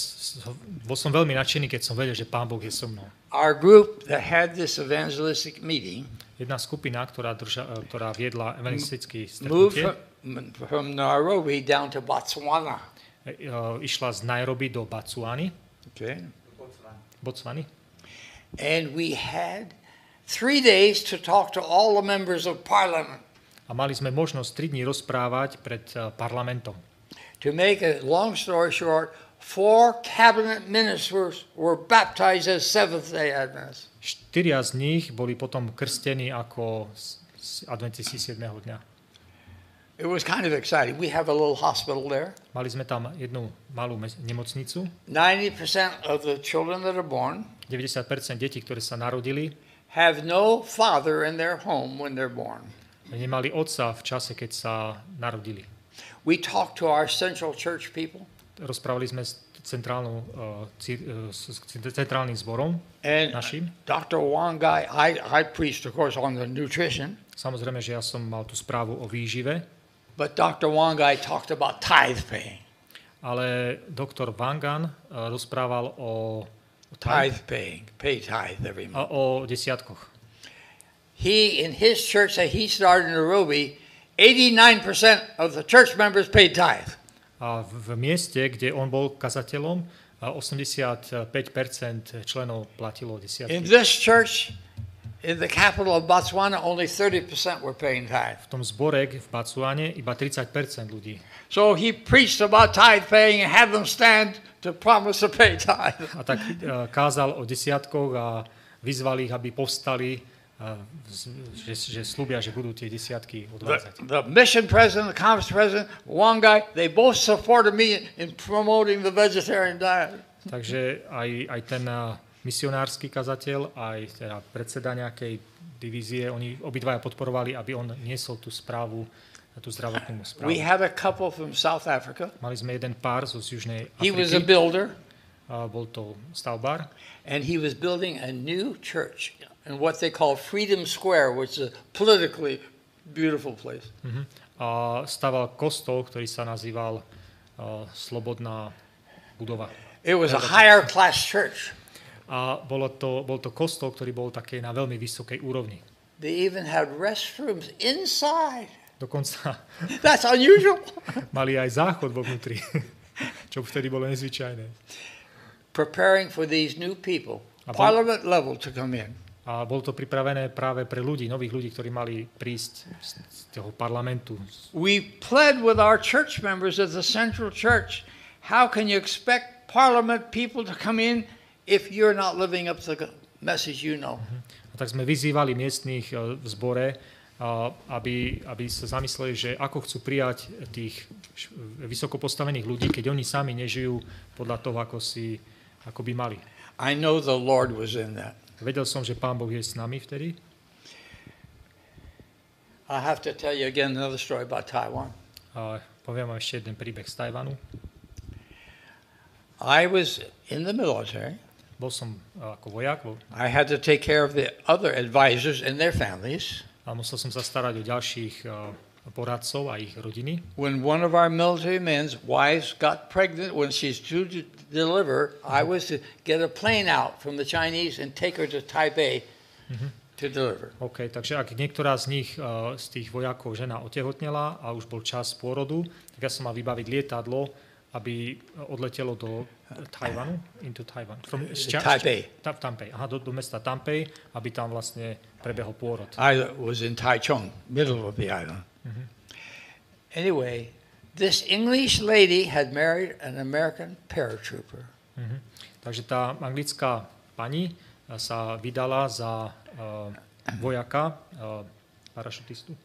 [0.87, 3.05] bol som veľmi nadšený, keď som vedel, že Pán Boh je so mnou.
[3.35, 9.31] Our group that had this evangelistic meeting Jedna skupina, ktorá, drža, e, ktorá viedla evangelistické
[9.47, 12.83] moved stretnutie, from, from Nairobi down to Botswana.
[13.23, 13.51] e, e,
[13.87, 15.55] išla z Nairobi do Batsuany,
[15.95, 16.27] Okay.
[17.23, 17.67] Botswany.
[18.59, 19.75] And we had
[20.27, 23.23] three days to talk to all the members of parliament.
[23.65, 26.77] A mali sme možnosť 3 dní rozprávať pred e, parlamentom.
[27.41, 33.93] To make a long story short, four cabinet ministers were baptized as Seventh day Adventists.
[34.01, 36.93] Štyria z nich boli potom krstení ako
[37.69, 38.41] adventisti 7.
[38.41, 38.79] dňa.
[39.95, 40.99] It was kind of exciting.
[40.99, 42.35] We have a little hospital there.
[42.51, 43.95] Mali sme tam jednu malú
[44.27, 44.91] nemocnicu.
[45.07, 49.57] 90% of the children that are born 90% detí, ktoré sa narodili,
[49.97, 52.67] have no father in their home when they're born.
[53.11, 54.73] Nemali otca v čase, keď sa
[55.19, 55.65] narodili.
[56.25, 61.59] We talk to our central church people, Rozprávali sme s centrálnou, uh, cí- uh, s
[61.91, 63.67] centrálnym zborom and našim.
[63.83, 64.23] Dr.
[64.23, 68.55] Wangai, I, I preached, of course, on the nutrition, Samozrejme, že ja som mal tú
[68.55, 69.59] správu o výžive,
[70.15, 70.71] but Dr.
[70.71, 72.63] Wangai talked about tithe paying.
[73.25, 79.11] ale doktor Vangan uh, rozprával o, o, Tithe paying, pay tithe every a month.
[79.11, 80.14] o desiatkoch.
[81.25, 83.81] He, in his church that he started in Nairobi,
[84.21, 86.93] 89% of the church members paid tithe.
[87.41, 93.65] A v, v mieste, kde on bol kazateľom, a 85% členov platilo In desiatky.
[93.69, 94.53] this church,
[95.25, 98.45] in the capital of Botswana, only 30% were paying tithe.
[98.45, 101.21] V tom zbore v Bacuane iba 30% ľudí.
[101.49, 106.05] So he preached about tithe paying and had them stand to promise to pay tithe.
[106.17, 108.45] A tak uh, kázal o desiatkoch a
[108.85, 110.34] vyzval ich, aby povstali,
[111.55, 113.93] že, že slúbia, že budú tie desiatky The, odvádzať.
[114.07, 119.11] the mission president, the conference president, one guy, they both supported me in promoting the
[119.11, 120.15] vegetarian diet.
[120.47, 122.15] Takže aj, aj ten uh,
[122.45, 125.41] misionársky kazateľ, aj teda predseda nejakej
[125.81, 129.05] divízie, oni obidvaja podporovali, aby on niesol tú správu,
[129.59, 130.49] tú zdravotnú správu.
[130.49, 132.31] We had a couple from South Africa.
[132.45, 134.87] Mali sme jeden pár zo z Južnej He was a Afriky, builder,
[135.49, 136.89] a bol to stavbár
[137.25, 141.69] and he was building a new church in what they call Freedom Square, which is
[141.69, 142.61] a politically
[143.13, 143.91] beautiful place.
[144.05, 144.27] Mhm.
[144.55, 148.71] a staval kostol, ktorý sa nazýval uh, Slobodná
[149.35, 149.67] budova.
[150.07, 151.75] It was a higher class church.
[152.31, 155.83] A bolo to, bol to kostol, ktorý bol také na veľmi vysokej úrovni.
[156.23, 158.71] They even had restrooms inside.
[159.03, 159.59] Dokonca
[160.07, 160.79] That's unusual.
[161.37, 162.63] mali aj záchod vo vnútri,
[163.53, 164.71] čo vtedy bolo nezvyčajné.
[165.75, 167.43] Preparing for these new people,
[167.75, 169.19] parliament level, to come in.
[169.45, 174.41] A bolo to pripravené práve pre ľudí, nových ľudí, ktorí mali prísť z, toho parlamentu.
[174.73, 178.09] We pled with our church members at the Central Church.
[178.49, 181.29] How can you expect Parliament people to come in
[181.69, 183.13] if you're not living up to the
[183.45, 184.17] message you know?
[184.73, 186.97] A tak sme vyzývali miestných e, v zbore,
[187.37, 187.69] a,
[188.01, 191.05] aby, aby sa zamysleli, že ako chcú prijať tých
[191.85, 194.01] vysoko postavených ľudí, keď oni sami nežijú
[194.41, 195.37] podľa toho, ako, si,
[195.85, 196.39] ako by mali.
[196.81, 198.44] I know the Lord was in that.
[198.63, 200.39] Vedel som, že Pán Boh je s nami vtedy.
[202.87, 205.11] I have to tell you again another story about Taiwan.
[205.57, 207.57] A poviem vám ešte jeden príbeh z Tajvanu.
[209.59, 210.21] I was
[210.53, 211.41] in the military.
[211.81, 215.81] Bol som ako vojak bol, I had to take care of the other advisors and
[215.81, 216.63] their families.
[216.85, 218.49] a musel som sa starať o ďalších e,
[219.13, 220.41] poradcov a ich rodiny.
[220.57, 224.41] When one of our military men's wives got pregnant when she's due to
[224.73, 228.65] deliver, I was to get a plane out from the Chinese and take her to
[228.65, 229.23] Taipei
[230.17, 230.73] to deliver.
[230.81, 232.47] OK, takže ak niektorá z nich, e,
[232.79, 236.87] z tých vojakov žena otehotnela a už bol čas pôrodu, tak ja som mal vybaviť
[236.87, 237.51] lietadlo
[237.95, 238.35] aby
[238.67, 239.47] odletelo do
[239.91, 240.35] Tajvanu,
[240.67, 241.19] into Taiwan.
[241.23, 242.43] From, ča- Taipei.
[242.43, 242.91] Ta, Tampei.
[242.91, 244.03] Aha, do, do mesta Tampei,
[244.35, 246.11] aby tam vlastne prebehol pôrod.
[246.19, 248.67] I was in Taichung, middle of the island.
[250.15, 250.69] Anyway,
[251.17, 254.87] this English lady had married an American paratrooper.
[255.17, 255.41] Mhm.
[255.81, 257.75] Takže tá anglická pani
[258.09, 260.11] eh, sa vydala za uh,
[260.61, 261.67] vojaka, uh,
[262.15, 262.77] parašutistu.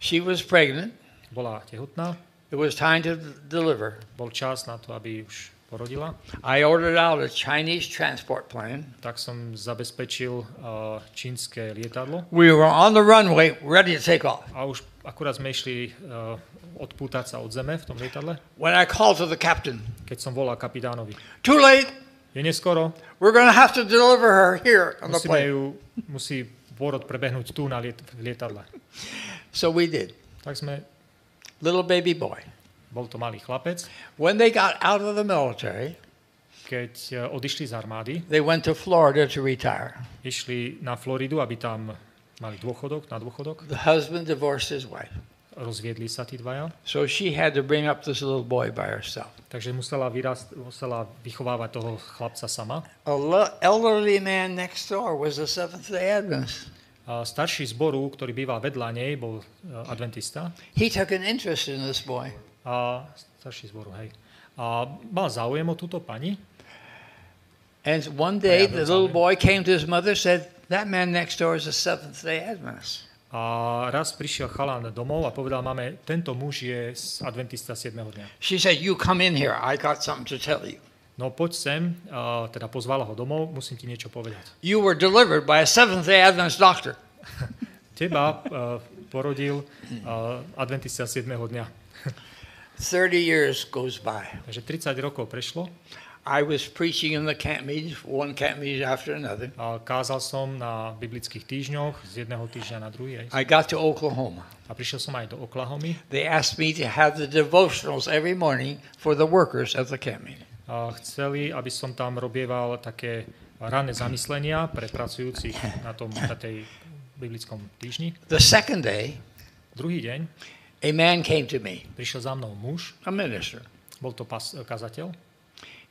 [0.00, 0.92] She was pregnant.
[1.32, 2.16] Bola tehotná,
[2.52, 3.16] It was time to
[3.48, 3.98] deliver.
[4.16, 6.14] bol čas na to, aby už porodila.
[6.44, 8.84] I ordered out a Chinese transport plane.
[9.00, 10.30] Tak som zabezpečil
[10.62, 14.44] uh, čínske lietadlo We were on the runway, ready to take off.
[14.54, 16.34] a už akurát sme išli uh,
[16.80, 20.32] odpútať sa od zeme v tom lietadle, When I called to the captain, keď som
[20.32, 21.14] volal kapitánovi.
[21.44, 21.88] too late.
[22.34, 22.90] Je neskoro,
[23.22, 25.46] We're going to have to deliver her here on the plane.
[25.54, 25.78] ju,
[26.10, 28.66] musí pôrod prebehnúť tu na liet, lietadle.
[29.54, 30.18] So we did.
[30.42, 30.82] Tak sme,
[31.62, 32.42] Little baby boy.
[32.90, 33.86] bol to malý chlapec,
[34.18, 35.94] When they got out of the military,
[36.66, 39.94] keď uh, odišli z armády, they went to Florida to retire.
[40.26, 41.94] išli na Floridu, aby tam
[42.40, 45.12] mali dôchodok, na dôchodok, The husband divorced his wife.
[45.54, 49.30] rozviedli sa tí dvaja, So she had to bring up this little boy by herself.
[49.46, 52.82] takže musela, vyrast, musela vychovávať toho chlapca sama.
[53.06, 53.14] A
[53.62, 56.66] elderly man next door was a Seventh day Adventist.
[57.06, 60.50] A starší zboru, ktorý býval vedľa nej, bol uh, adventista.
[60.74, 62.32] He took an interest in this boy.
[62.66, 63.04] A
[63.38, 64.10] starší zboru, hej.
[64.58, 66.34] A mal záujem o túto pani
[67.84, 71.56] And one day, the little boy came to his mother said, That man next door
[71.56, 73.08] is a Seventh day Adventist.
[73.34, 77.90] a raz prišiel chalán domov a povedal máme, tento muž je z adventista 7.
[77.98, 78.26] dňa.
[78.38, 79.58] She said, You come in here.
[79.58, 80.78] I got something to tell you.
[81.18, 81.82] No poď sem,
[82.14, 84.38] a teda pozvala ho domov, musím ti niečo povedať.
[84.62, 86.94] You were delivered by a Seventh day Adventist doctor.
[87.98, 88.78] Teba uh,
[89.10, 89.66] porodil
[90.06, 91.26] uh, adventista 7.
[91.26, 91.66] dňa.
[92.78, 94.26] 30 years goes by.
[94.46, 95.70] Takže 30 rokov prešlo
[96.24, 99.52] I was preaching in the camp meetings, one camp meeting after another.
[99.60, 103.28] a kázal som na biblických týždňoch z jedného týždňa na druhý.
[103.28, 104.48] I got to Oklahoma.
[104.64, 108.80] A prišiel som aj do Oklahomy They asked me to have the devotionals every morning
[108.96, 110.48] for the workers of the camp meeting.
[110.64, 113.28] a chceli, aby som tam robieval také
[113.60, 116.64] ranné zamyslenia pre pracujúcich na, tom, na tej
[117.20, 118.16] biblickom týždni.
[118.32, 119.20] The second day,
[119.76, 120.20] Druhý deň
[120.80, 123.60] a man came to me, prišiel za mnou muž, a minister.
[124.00, 125.12] bol to pas, kazateľ.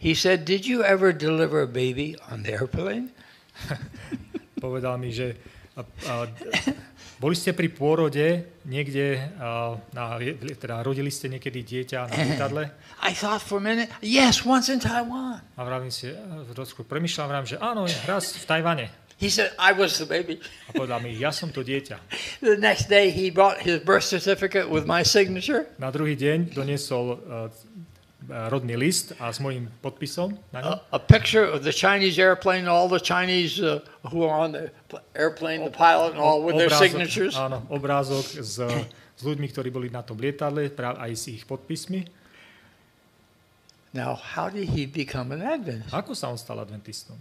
[0.04, 3.16] He said, Did you ever deliver a baby on the airplane?
[4.60, 5.40] Povedal mi, že
[5.80, 6.14] a, a,
[7.24, 10.20] boli ste pri pôrode niekde, a, na,
[10.60, 12.64] teda rodili ste niekedy dieťa na lietadle
[13.08, 15.40] I thought for a minute, Yes, once in Taiwan.
[15.40, 16.12] a vravím si,
[16.52, 18.88] trošku premyšľam, vravím, že áno, raz v Tajvane.
[19.24, 20.44] He said, I was the baby.
[20.68, 21.96] A povedal mi, ja som to dieťa.
[22.44, 25.64] The next day, he brought his birth certificate with my signature.
[25.80, 27.48] Na druhý deň doniesol uh,
[28.50, 30.74] rodný list a s mojím podpisom na ňom.
[30.74, 34.74] A, a picture of the Chinese airplane, all the Chinese uh, who are on the
[34.90, 37.38] pl- airplane, the pilot, and all with their signatures.
[37.38, 38.58] Áno, obrázok s,
[39.20, 42.10] s ľuďmi, ktorí boli na tom lietadle, aj s ich podpismi.
[43.94, 45.94] Now, how did he become an Adventist?
[45.94, 47.14] Ako sa on stal adventistom?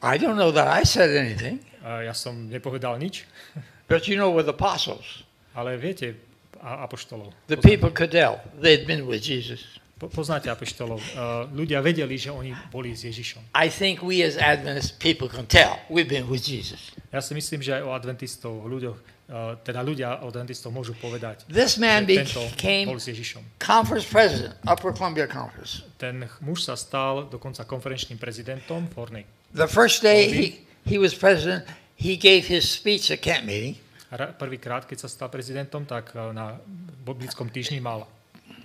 [0.00, 3.28] I don't know that I said anything, A ja som nepovedal nič,
[3.90, 6.16] but you know, with apostles, ale viete
[6.60, 7.32] apoštolov.
[7.48, 9.79] the people could tell they'd been with Jesus.
[10.00, 10.96] Po- poznáte apoštolov.
[10.96, 13.52] Uh, ľudia vedeli, že oni boli s Ježišom.
[13.52, 16.96] I think we as Adventists people can tell we've been with Jesus.
[17.12, 20.96] Ja si myslím, že aj o adventistov, o ľuďoch, uh, teda ľudia o adventistov môžu
[20.96, 23.60] povedať, This man že tento became bol s Ježišom.
[23.60, 25.84] conference president, Upper Columbia Conference.
[26.00, 29.24] Ten muž sa stal dokonca konferenčným prezidentom v Hornej.
[29.52, 30.46] The first day he,
[30.86, 31.66] he was president,
[31.98, 33.76] he gave his speech at camp meeting.
[34.10, 36.58] Prvýkrát, keď sa stal prezidentom, tak uh, na
[37.02, 38.06] biblickom týždni mal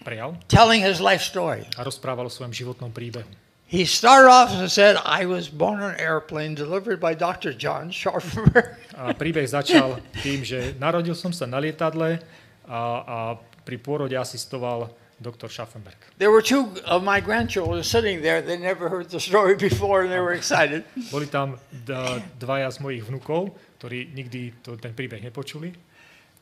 [0.06, 1.66] prejav telling his life story.
[1.74, 3.26] a rozprával o svojom životnom príbehu.
[3.66, 7.50] He started off and said, I was born on an airplane delivered by Dr.
[7.50, 8.78] John Scharfenberg.
[8.94, 12.22] A príbeh začal tým, že narodil som sa na lietadle
[12.70, 13.18] a, a
[13.66, 15.98] pri pôrode asistoval doktor Schaffenberg.
[16.22, 18.46] There were two of my grandchildren sitting there.
[18.46, 20.86] They never heard the story before and they were excited.
[21.14, 21.58] Boli tam
[22.38, 23.50] dvaja z mojich vnukov,
[23.82, 25.74] ktorí nikdy to, ten príbeh nepočuli.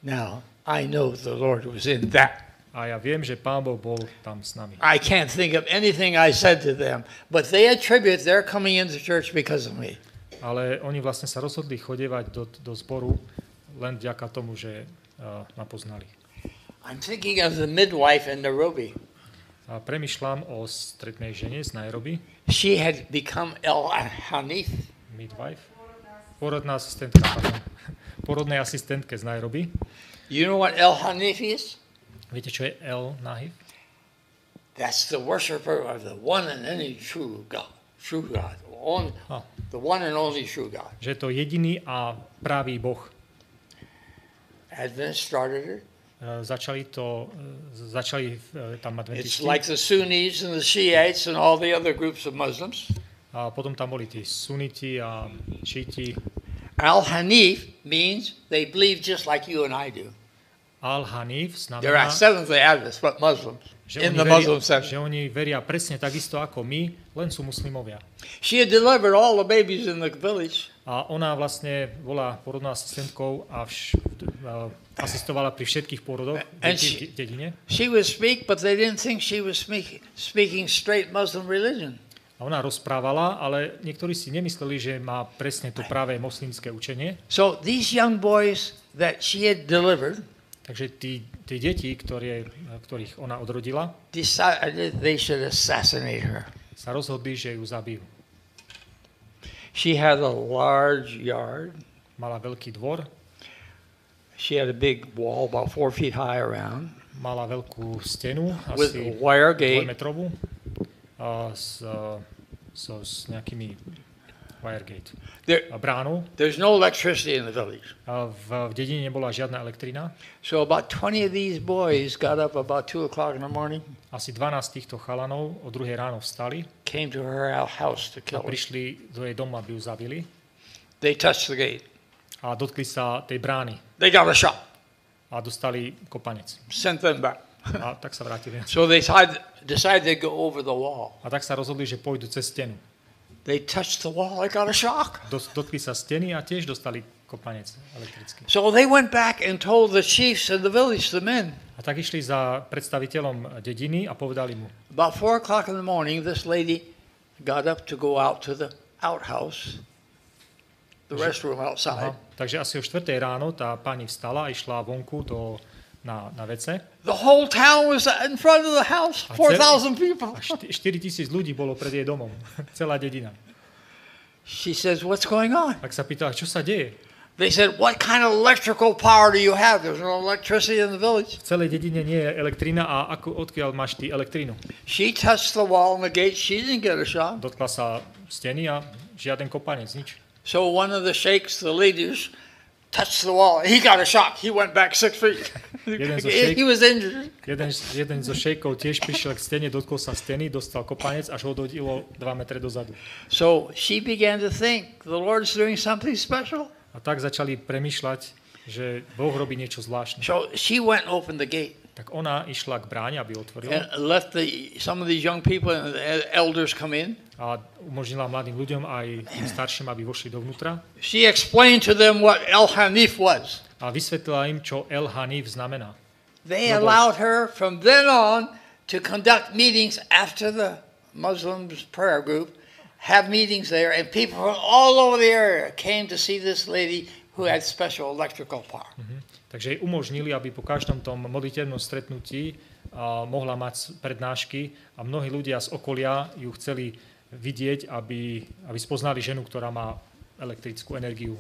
[0.04, 2.53] Now, I know the Lord was in that.
[2.74, 4.74] A ja viem, že Pán Boh bol tam s nami.
[4.82, 8.98] I can't think of anything I said to them, but they attribute their coming into
[8.98, 10.02] church because of me.
[10.42, 13.14] Ale oni vlastne sa rozhodli chodevať do, do zboru
[13.78, 14.90] len vďaka tomu, že
[15.22, 16.10] uh, ma poznali.
[16.82, 18.98] I'm thinking of the midwife in Nairobi.
[19.70, 22.20] A premyšľam o stretnej žene z Nairobi,
[22.52, 23.88] She had become El
[24.34, 24.68] Hanif.
[25.14, 25.62] midwife,
[26.42, 27.56] porodná asistentka, pardon,
[28.28, 29.70] porodnej asistentke z Nairobi.
[30.28, 31.78] You know what El Hanif is?
[32.34, 33.54] Viete, čo je El Nahiv?
[34.76, 37.70] That's the worshiper of the one and only true God.
[38.02, 38.58] True God.
[38.84, 39.46] On, Oh.
[39.72, 40.92] The one and only true God.
[41.00, 43.00] Že je to jediný a pravý Boh.
[44.74, 45.84] Advent started it.
[46.42, 47.30] Začali to,
[47.74, 48.40] začali
[48.80, 52.34] tam It's adventisti like the Sunnis and the Shiites and all the other groups of
[52.34, 52.92] Muslims.
[53.34, 55.26] a potom tam boli tí suniti a
[55.66, 56.16] šíti.
[56.78, 60.14] Al Hanif means they believe just like you and I do.
[60.84, 62.12] Al-Hanif znamená,
[63.88, 68.04] že oni, veria, že oni veria presne takisto ako my, len sú muslimovia.
[68.44, 70.68] She had delivered all the babies in the village.
[70.84, 73.96] A ona vlastne bola porodnou asistentkou a vš,
[74.44, 74.68] a
[75.00, 77.56] asistovala pri všetkých pôrodoch v she- dedine.
[77.72, 81.96] She would speak, but they didn't think she was speak, speaking straight Muslim religion.
[82.36, 87.16] A ona rozprávala, ale niektorí si nemysleli, že má presne to práve moslimské učenie.
[87.32, 90.20] So these young boys that she had delivered
[90.64, 92.48] Takže tí, tí deti, ktoré,
[92.88, 96.48] ktorých ona odrodila, decided they should assassinate her.
[96.80, 98.04] sa rozhodli, že ju zabijú.
[99.76, 101.76] She had a large yard.
[102.16, 103.10] Mala veľký dvor,
[104.38, 109.16] She had a big wall about four feet high around mala veľkú stenu, with asi
[109.22, 109.86] wire gate.
[109.86, 110.26] dvojmetrovú,
[111.22, 111.84] a s,
[112.74, 113.78] so, s nejakými
[114.64, 115.12] wiregate.
[115.46, 116.24] There, A bránu.
[116.36, 117.84] there's no electricity in the village.
[118.08, 120.16] A v, v dedine nebola žiadna elektrina.
[120.42, 124.32] So about 20 of these boys got up about 2 o'clock in the morning, Asi
[124.32, 128.48] 12 týchto chalanov o druhej ráno vstali came to her house to a kill her.
[128.48, 130.24] prišli do jej domu, aby ju zabili.
[131.04, 131.84] They touched the gate.
[132.44, 134.56] A dotkli sa tej brány They got a shot,
[135.32, 136.46] a dostali kopanec.
[136.70, 137.40] sent them back.
[137.80, 138.60] A tak sa vrátili.
[138.68, 141.16] So they decided, decided to go over the wall.
[141.24, 142.76] A tak sa rozhodli, že pôjdu cez stenu.
[143.44, 145.20] They touched the wall, they got a shock.
[145.30, 148.48] Dotkli sa steny a tiež dostali kopanec elektrický.
[148.48, 151.52] So they went back and told the chiefs of the village, the men.
[151.76, 156.24] A tak išli za predstaviteľom dediny a povedali mu, About 4 o'clock in the morning,
[156.24, 156.88] this lady
[157.44, 158.72] got up to go out to the
[159.04, 159.82] outhouse,
[161.12, 162.14] the restroom outside.
[162.14, 165.60] aha, takže asi o 4 ráno tá pani vstala a išla vonku do,
[166.04, 166.84] na, na vece.
[167.04, 170.36] The whole town was in front of the house, A 4,000 people.
[170.36, 172.32] A 4 tisíc ľudí bolo pred jej domom.
[172.78, 173.32] Celá dedina.
[174.44, 175.80] She says, What's going on?
[175.80, 176.92] Tak sa pýtala, čo sa deje?
[177.40, 179.82] They said, What kind of electrical power do you have?
[179.82, 181.40] There's no electricity in the village.
[181.40, 184.54] V celej dedine nie je elektrina a ako, odkiaľ máš ty elektrínu?
[184.86, 186.36] She touched the wall and the gate.
[186.36, 187.40] She didn't get a shot.
[187.40, 187.86] Dotkla sa
[188.28, 188.84] steny a
[189.16, 190.20] žiaden kopanec, nič.
[190.44, 192.30] So one of the sheikhs, the leaders,
[192.94, 193.60] touched the wall.
[193.66, 194.38] He got a shock.
[194.38, 195.52] He went back six feet.
[195.86, 197.28] Jeden zo šejk- he was injured.
[197.44, 201.52] Jeden, jeden zo šejkov tiež prišiel k stene, dotkol sa steny, dostal kopanec, až ho
[201.52, 202.96] odhodilo 2 metre dozadu.
[203.28, 206.72] So she began to think the Lord's doing something special.
[206.94, 210.24] A tak začali premyšľať, že Boh robí niečo zvláštne.
[210.24, 213.86] So she went and opened the gate Tak ona išla k bráne, aby otvorila and
[214.10, 215.94] let the some of these young people and
[216.34, 217.14] elders come in.
[217.38, 222.66] a umožnila mladým ľuďom aj starším, aby vošli dovnútra She explained to them what El
[222.74, 223.62] Hanif was.
[223.78, 225.94] a vysvetlila im, čo El Hanif znamená.
[226.48, 228.50] They No, allowed her from then on
[228.90, 230.82] to conduct meetings after the
[231.14, 232.58] Muslims prayer group,
[233.06, 237.06] have meetings there, and people from all over the area came to see this lady
[237.36, 238.90] who had special electrical power.
[239.50, 242.54] Takže jej umožnili, aby po každom tom modlitevnom stretnutí
[242.94, 246.94] a, mohla mať prednášky a mnohí ľudia z okolia ju chceli
[247.34, 249.98] vidieť, aby, aby spoznali ženu, ktorá má
[250.38, 251.38] elektrickú energiu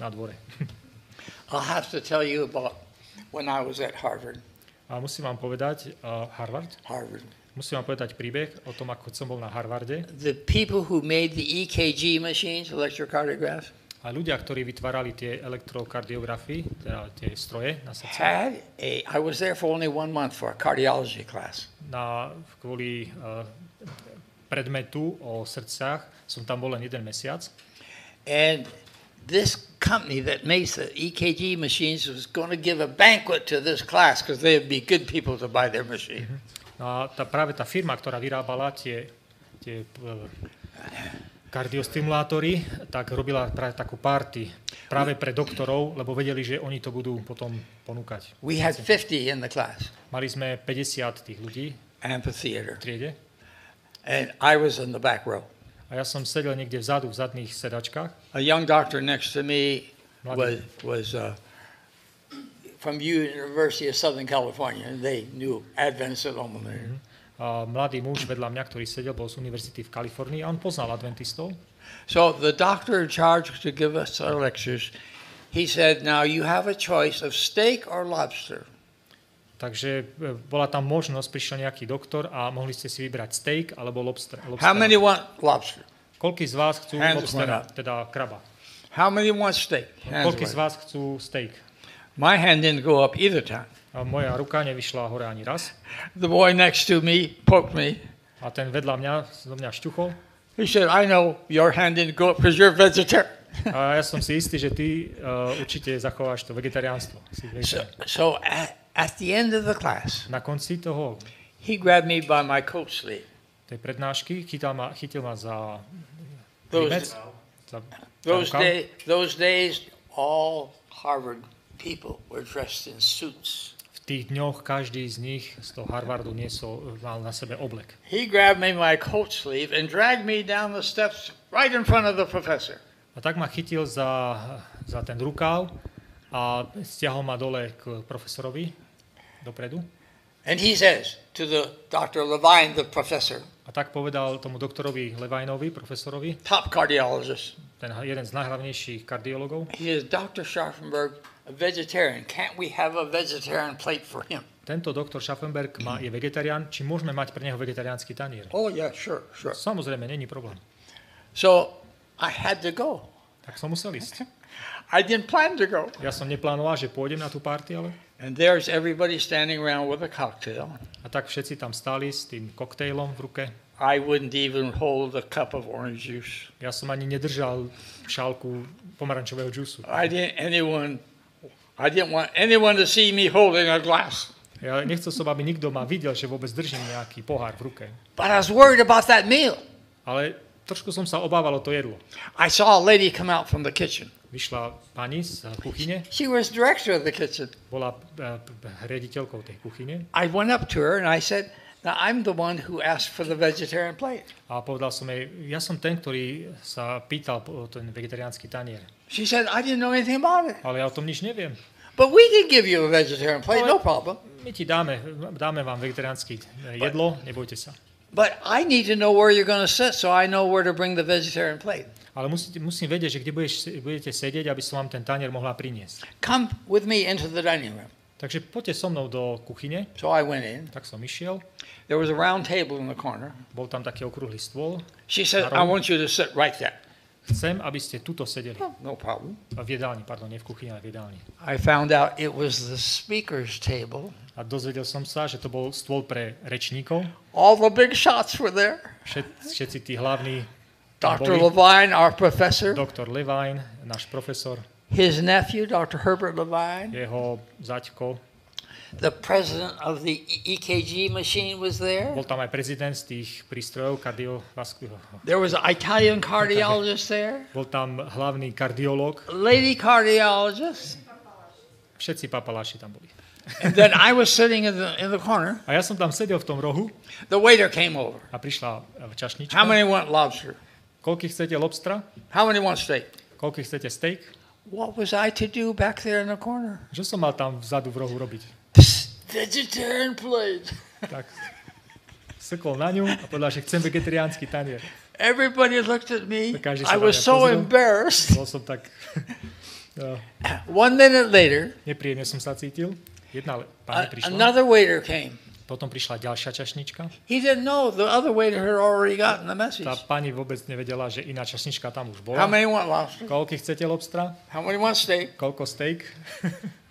[0.00, 0.36] na dvore.
[1.52, 2.80] I'll have to tell you about
[3.30, 4.40] when I was at Harvard.
[4.88, 7.24] A musím vám povedať, uh, Harvard, Harvard.
[7.56, 10.04] musím vám povedať príbeh o tom, ako som bol na Harvarde.
[10.20, 13.72] The people who made the EKG machines, electrocardiographs,
[14.04, 19.00] A ľudia, ktorí vytvárali tie elektrokardiografy, teda tie stroje na srdce, had a.
[19.08, 21.72] I was there for only one month for a cardiology class.
[21.90, 23.44] na, kvôli uh,
[24.48, 27.44] predmetu o srdciach, som tam bol len jeden mesiac.
[28.24, 28.64] And
[29.26, 33.82] this company that makes the EKG machines was going to give a banquet to this
[33.82, 36.28] class because they'd be good people to buy their machine.
[36.78, 39.06] No a tá, práve tá firma, ktorá vyrábala tie,
[39.62, 40.26] tie uh,
[41.54, 44.50] kardiostimulátory, tak robila práve takú party
[44.90, 47.54] práve pre doktorov, lebo vedeli, že oni to budú potom
[47.86, 48.34] ponúkať.
[48.42, 51.66] We had 50 in the class, Mali sme 50 tých ľudí.
[51.70, 53.14] V amphitheater, triede.
[54.02, 55.46] And I was in the back row.
[55.94, 58.34] a ja som sedel niekde vzadu v zadných sedačkách.
[58.34, 59.94] A young doctor next to me
[60.26, 61.38] was, was uh,
[62.82, 66.74] from University of Southern California, they knew Adventist Alumni.
[66.74, 70.94] a mladý muž vedľa mňa, ktorý sedel, bol z univerzity v Kalifornii a on poznal
[70.94, 71.50] adventistov.
[72.06, 74.94] So the doctor in charge to give us our lectures,
[75.50, 78.66] he said, now you have a choice of steak or lobster.
[79.58, 84.02] Takže e, bola tam možnosť, prišiel nejaký doktor a mohli ste si vybrať steak alebo
[84.02, 84.42] lobster.
[84.42, 84.74] How lobstera.
[84.74, 85.82] many want lobster?
[86.18, 88.42] Koľký z vás chcú Hands lobstera, teda kraba?
[88.94, 89.90] How many want steak?
[90.06, 91.54] Hands Koľký z vás chcú steak?
[92.14, 93.66] My hand didn't go up either time.
[93.94, 95.70] A moja ruka nevyšla hore ani raz.
[96.18, 97.94] The boy next to me poked me.
[98.42, 100.10] A ten vedľa mňa, zo mňa šťuchol.
[100.58, 103.30] He said, I know your hand didn't go up because you're vegetarian.
[103.70, 107.22] A ja som si istý, že ty uh, určite zachováš to vegetariánstvo.
[107.62, 111.18] So, so at, at the end of the class, Na konci toho,
[111.62, 113.22] he grabbed me by my coat sleeve.
[113.70, 115.78] tej prednášky chytil ma, chytil ma za
[116.70, 117.14] Those,
[117.70, 117.78] za
[118.26, 118.58] those, rukav.
[118.60, 119.86] day, those days,
[120.18, 121.46] all Harvard
[121.78, 123.73] people were dressed in suits.
[124.04, 127.96] Tých dňoch každý z nich z toho Harvardu niesol, mal na sebe oblek.
[128.04, 132.04] He grabbed me my coat sleeve and dragged me down the steps right in front
[132.04, 132.76] of the professor.
[133.16, 134.36] A tak ma chytil za,
[134.84, 135.72] za ten rukáv
[136.28, 138.68] a stiahol ma dole k profesorovi
[139.40, 139.80] dopredu.
[140.44, 142.28] And he says to the Dr.
[142.28, 148.32] Levine, the professor, A tak povedal tomu doktorovi Levajnovi, profesorovi, top cardiologist, ten jeden z
[148.36, 150.44] najhlavnejších kardiologov, he says, Dr.
[150.44, 151.16] Scharfenberg,
[151.46, 154.44] a vegetarian, can't we have a vegetarian plate for him?
[154.64, 158.48] tento doktor Schaffenberg má, je vegetarián, či môžeme mať pre neho vegetariánsky tanier?
[158.50, 159.52] Oh, yeah, sure, sure.
[159.52, 160.56] Samozrejme, není problém.
[161.36, 161.76] So
[162.18, 163.04] I had to go.
[163.44, 164.24] Tak som musel ísť.
[164.96, 165.92] I didn't plan to go.
[166.00, 167.92] Ja som neplánoval, že pôjdem na tú party, ale...
[168.16, 170.72] And there's everybody standing around with a cocktail.
[171.04, 173.44] A tak všetci tam stáli s tým koktejlom v ruke.
[173.76, 176.48] I wouldn't even hold a cup of orange juice.
[176.62, 177.68] Ja som ani nedržal
[178.06, 178.64] šálku
[178.96, 179.82] pomarančového džusu.
[179.84, 181.02] I didn't anyone
[181.74, 184.30] I didn't want anyone to see me holding a glass.
[184.62, 187.86] Ja nechcel som, aby nikto ma videl, že vôbec držím nejaký pohár v ruke.
[188.16, 189.58] But I was worried about that meal.
[190.06, 191.98] Ale trošku som sa obával o to jedlo.
[192.40, 194.08] I saw a lady come out from the kitchen.
[194.32, 197.50] Vyšla pani z kuchyne, She was director of the kitchen.
[197.70, 198.24] bola p-
[198.82, 201.50] riaditeľkou tej kuchyne I went up to her and I said,
[201.84, 204.24] Now I'm the one who asked for the vegetarian plate.
[204.48, 208.80] a povedal som jej, ja som ten, ktorý sa pýtal po ten vegetariánsky tanier.
[209.12, 210.56] She said, I didn't know anything about it.
[210.64, 211.52] Ale ja o tom nič neviem.
[211.94, 214.16] But we can give you a vegetarian plate, no problem.
[214.42, 214.98] My ti dáme,
[215.36, 216.40] dáme vám vegetariánske
[216.80, 217.76] jedlo, nebojte sa.
[218.14, 220.72] But I need to know where you're going to sit so I know where to
[220.72, 221.86] bring the vegetarian plate.
[222.14, 225.52] Ale musíte, musím vedieť, že kde budeš, budete sedieť, aby som vám ten tanier mohla
[225.52, 226.06] priniesť.
[226.22, 227.90] Come with me into the dining room.
[228.14, 229.90] Takže poďte so mnou do kuchyne.
[229.98, 230.70] So I went in.
[230.70, 231.42] Tak som išiel.
[231.86, 233.32] There was a round table in the corner.
[233.52, 234.80] Bol tam taký okrúhly stôl.
[235.06, 236.74] She said, I want you to sit right there.
[237.24, 238.60] Chcem, aby ste tuto sedeli.
[238.84, 239.36] No problem.
[239.52, 241.16] V jedálni, pardon, nie v kuchyni, ale v jedálni.
[241.40, 244.12] I found out it was the speaker's table.
[244.36, 247.06] A dozvedel som sa, že to bol stôl pre rečníkov.
[247.32, 248.80] All the big shots were there.
[249.08, 250.44] Všet, všetci tí hlavní
[251.00, 251.36] Dr.
[251.36, 254.56] Levine, our professor, Doktor Levine, náš profesor,
[254.88, 256.00] his nephew, Dr.
[256.00, 258.16] Herbert Levine, jeho zaťko.
[259.00, 262.12] The president of the E- EKG machine was there.
[262.14, 264.88] Bol tam aj prezident z tých prístrojov kardiovasku.
[265.24, 269.24] There was an Italian cardiologist there, Bol tam hlavný kardiológ.
[269.30, 270.98] lady cardiologist.
[271.98, 273.08] Všetci papaláši tam boli.
[273.60, 275.60] And then I was sitting in the, in the corner.
[275.68, 276.88] A ja som tam sedel v tom rohu
[277.28, 278.16] The waiter came over.
[278.32, 279.52] a prišla e, čašnička.
[279.52, 280.56] How many want lobster?
[281.04, 282.00] Koľký chcete lobstra?
[282.32, 283.04] How many want steak?
[283.36, 284.24] Koľký chcete steak?
[284.72, 286.80] What was I to do back there in the corner?
[286.96, 288.63] Čo som mal tam vzadu v rohu robiť?
[289.34, 290.70] Vegetarian plate.
[291.02, 291.26] Tak
[292.38, 294.78] srkol na ňu a povedal, že chcem vegetariánsky tanier.
[295.18, 296.54] Everybody looked at me.
[296.86, 297.58] I was so pozrel.
[297.58, 298.34] embarrassed.
[298.34, 298.90] Bol som tak...
[299.98, 300.18] no,
[300.70, 302.94] One minute later, nepríjemne som sa cítil.
[303.34, 305.34] Jedna pani prišla, another waiter came.
[305.64, 307.08] potom prišla ďalšia čašnička.
[307.24, 309.86] He didn't know the other waiter had already gotten the message.
[309.88, 312.46] Tá pani vôbec nevedela, že iná čašnička tam už How bola.
[312.46, 313.24] many want lobster?
[313.24, 314.36] Koľký chcete lobstra?
[314.52, 315.34] How many want steak?
[315.40, 316.04] Koľko steak?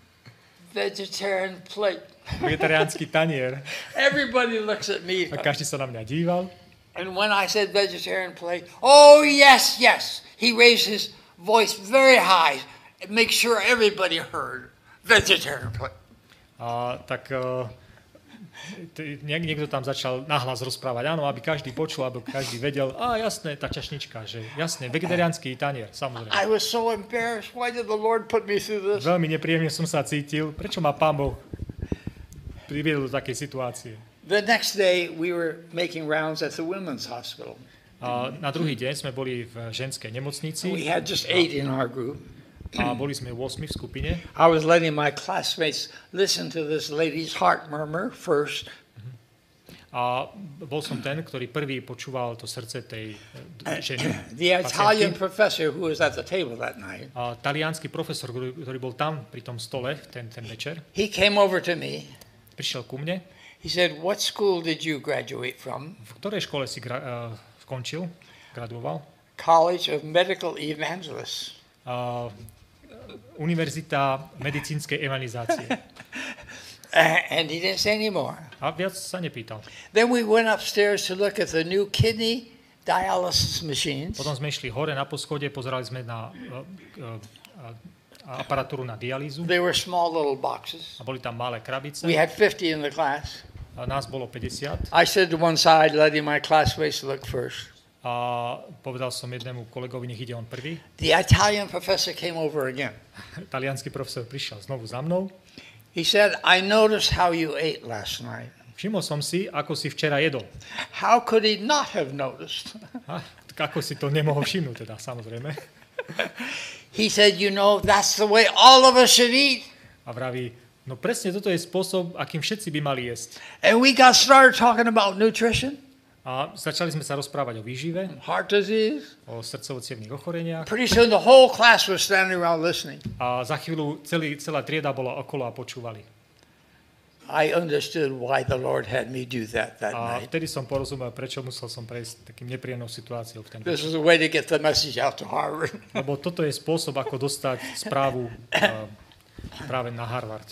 [0.74, 2.02] Vegetarian plate.
[2.42, 3.62] Vegetariánsky tanier.
[3.96, 5.30] Everybody looks at me.
[5.30, 6.50] A každý sa na mňa díval.
[6.96, 10.22] And when I said vegetarian plate, oh, yes, yes.
[10.38, 12.62] He raised his voice very high.
[13.10, 14.70] Make sure everybody heard.
[15.04, 15.98] Vegetarian plate.
[16.60, 17.68] A tak uh,
[19.24, 23.68] niekto tam začal nahlas rozprávať, áno, aby každý počul, aby každý vedel, a jasné, tá
[23.68, 26.32] čašnička, že jasné, vegetariánsky tanier, samozrejme.
[26.34, 27.52] I was so embarrassed.
[27.52, 29.04] Why did the Lord put me through this?
[29.04, 30.54] Veľmi nepríjemne som sa cítil.
[30.54, 31.36] Prečo ma pán Boh
[32.70, 33.94] priviedol do takej situácie?
[34.24, 37.60] The next day, we were making rounds at the women's hospital.
[38.04, 41.88] A na druhý deň sme boli v ženskej nemocnici We had just eight in our
[41.88, 42.20] group.
[42.80, 44.10] A boli sme 8 v skupine.
[44.34, 48.70] I was letting my classmates listen to this lady's heart murmur first.
[49.94, 50.26] A
[50.66, 54.10] bol som ten, ktorý prvý počúval to srdce tej eh, ženy.
[54.42, 55.22] The Italian pacientky.
[55.22, 59.46] professor who was at the table that night, A talianský profesor, ktorý bol tam pri
[59.46, 62.10] tom stole ten, ten večer, he came over to me
[62.58, 63.22] prišiel ku mne.
[63.62, 65.96] He said, What school did you graduate from?
[66.02, 68.10] V ktorej škole si gra- uh, skončil,
[68.58, 69.02] graduoval?
[69.38, 71.58] College of Medical Evangelists.
[71.86, 72.30] Uh,
[73.38, 75.68] Univerzita medicínskej evangelizácie.
[76.94, 78.38] And he didn't say anymore.
[78.62, 79.66] A viac sa nepýtal.
[79.98, 82.54] Then we went upstairs to look at the new kidney
[82.86, 84.14] dialysis machines.
[84.14, 86.62] Potom sme išli hore na poschode, pozerali sme na uh,
[87.02, 87.18] uh,
[87.66, 87.74] uh,
[88.38, 91.02] aparatúru na dialýzu They were small little boxes.
[91.02, 92.06] a boli tam malé krabice.
[92.06, 93.42] We had 50 in the class.
[93.74, 97.73] A nás bolo 50 I stood to one side, letting my classmates look first.
[98.04, 98.14] A
[98.84, 100.76] povedal som jednému kolegovi, nech ide on prvý.
[101.00, 102.92] The Italian professor came over again.
[103.54, 105.32] Talianský profesor prišiel znovu za mnou.
[105.96, 108.52] He said, I noticed how you ate last night.
[108.76, 110.44] Všimol som si, ako si včera jedol.
[111.00, 112.76] How could he not have noticed?
[113.08, 113.24] A,
[113.56, 115.54] ako si to nemohol všimnúť, teda samozrejme.
[116.98, 119.64] He said, You know, that's the way all of us should eat.
[120.04, 120.52] A vraví,
[120.84, 123.40] no presne toto je spôsob, akým všetci by mali jesť.
[123.64, 125.80] And we got started talking about nutrition,
[126.24, 129.20] A začali sme sa rozprávať o výžive, heart disease.
[129.28, 129.84] o srdcovo
[130.16, 130.64] ochoreniach.
[130.64, 133.04] Pretty soon the whole class was standing around listening.
[133.20, 136.00] A za chvíľu celý, celá trieda bola okolo a počúvali.
[137.28, 140.32] I understood why the Lord had me do that that A night.
[140.32, 144.00] vtedy som porozumel, prečo musel som prejsť takým nepríjemnou situáciou v ten This is a
[144.00, 145.76] way to get the message out to Harvard.
[145.98, 148.28] Lebo toto je spôsob, ako dostať správu
[148.60, 148.88] uh,
[149.68, 150.48] práve na Harvard.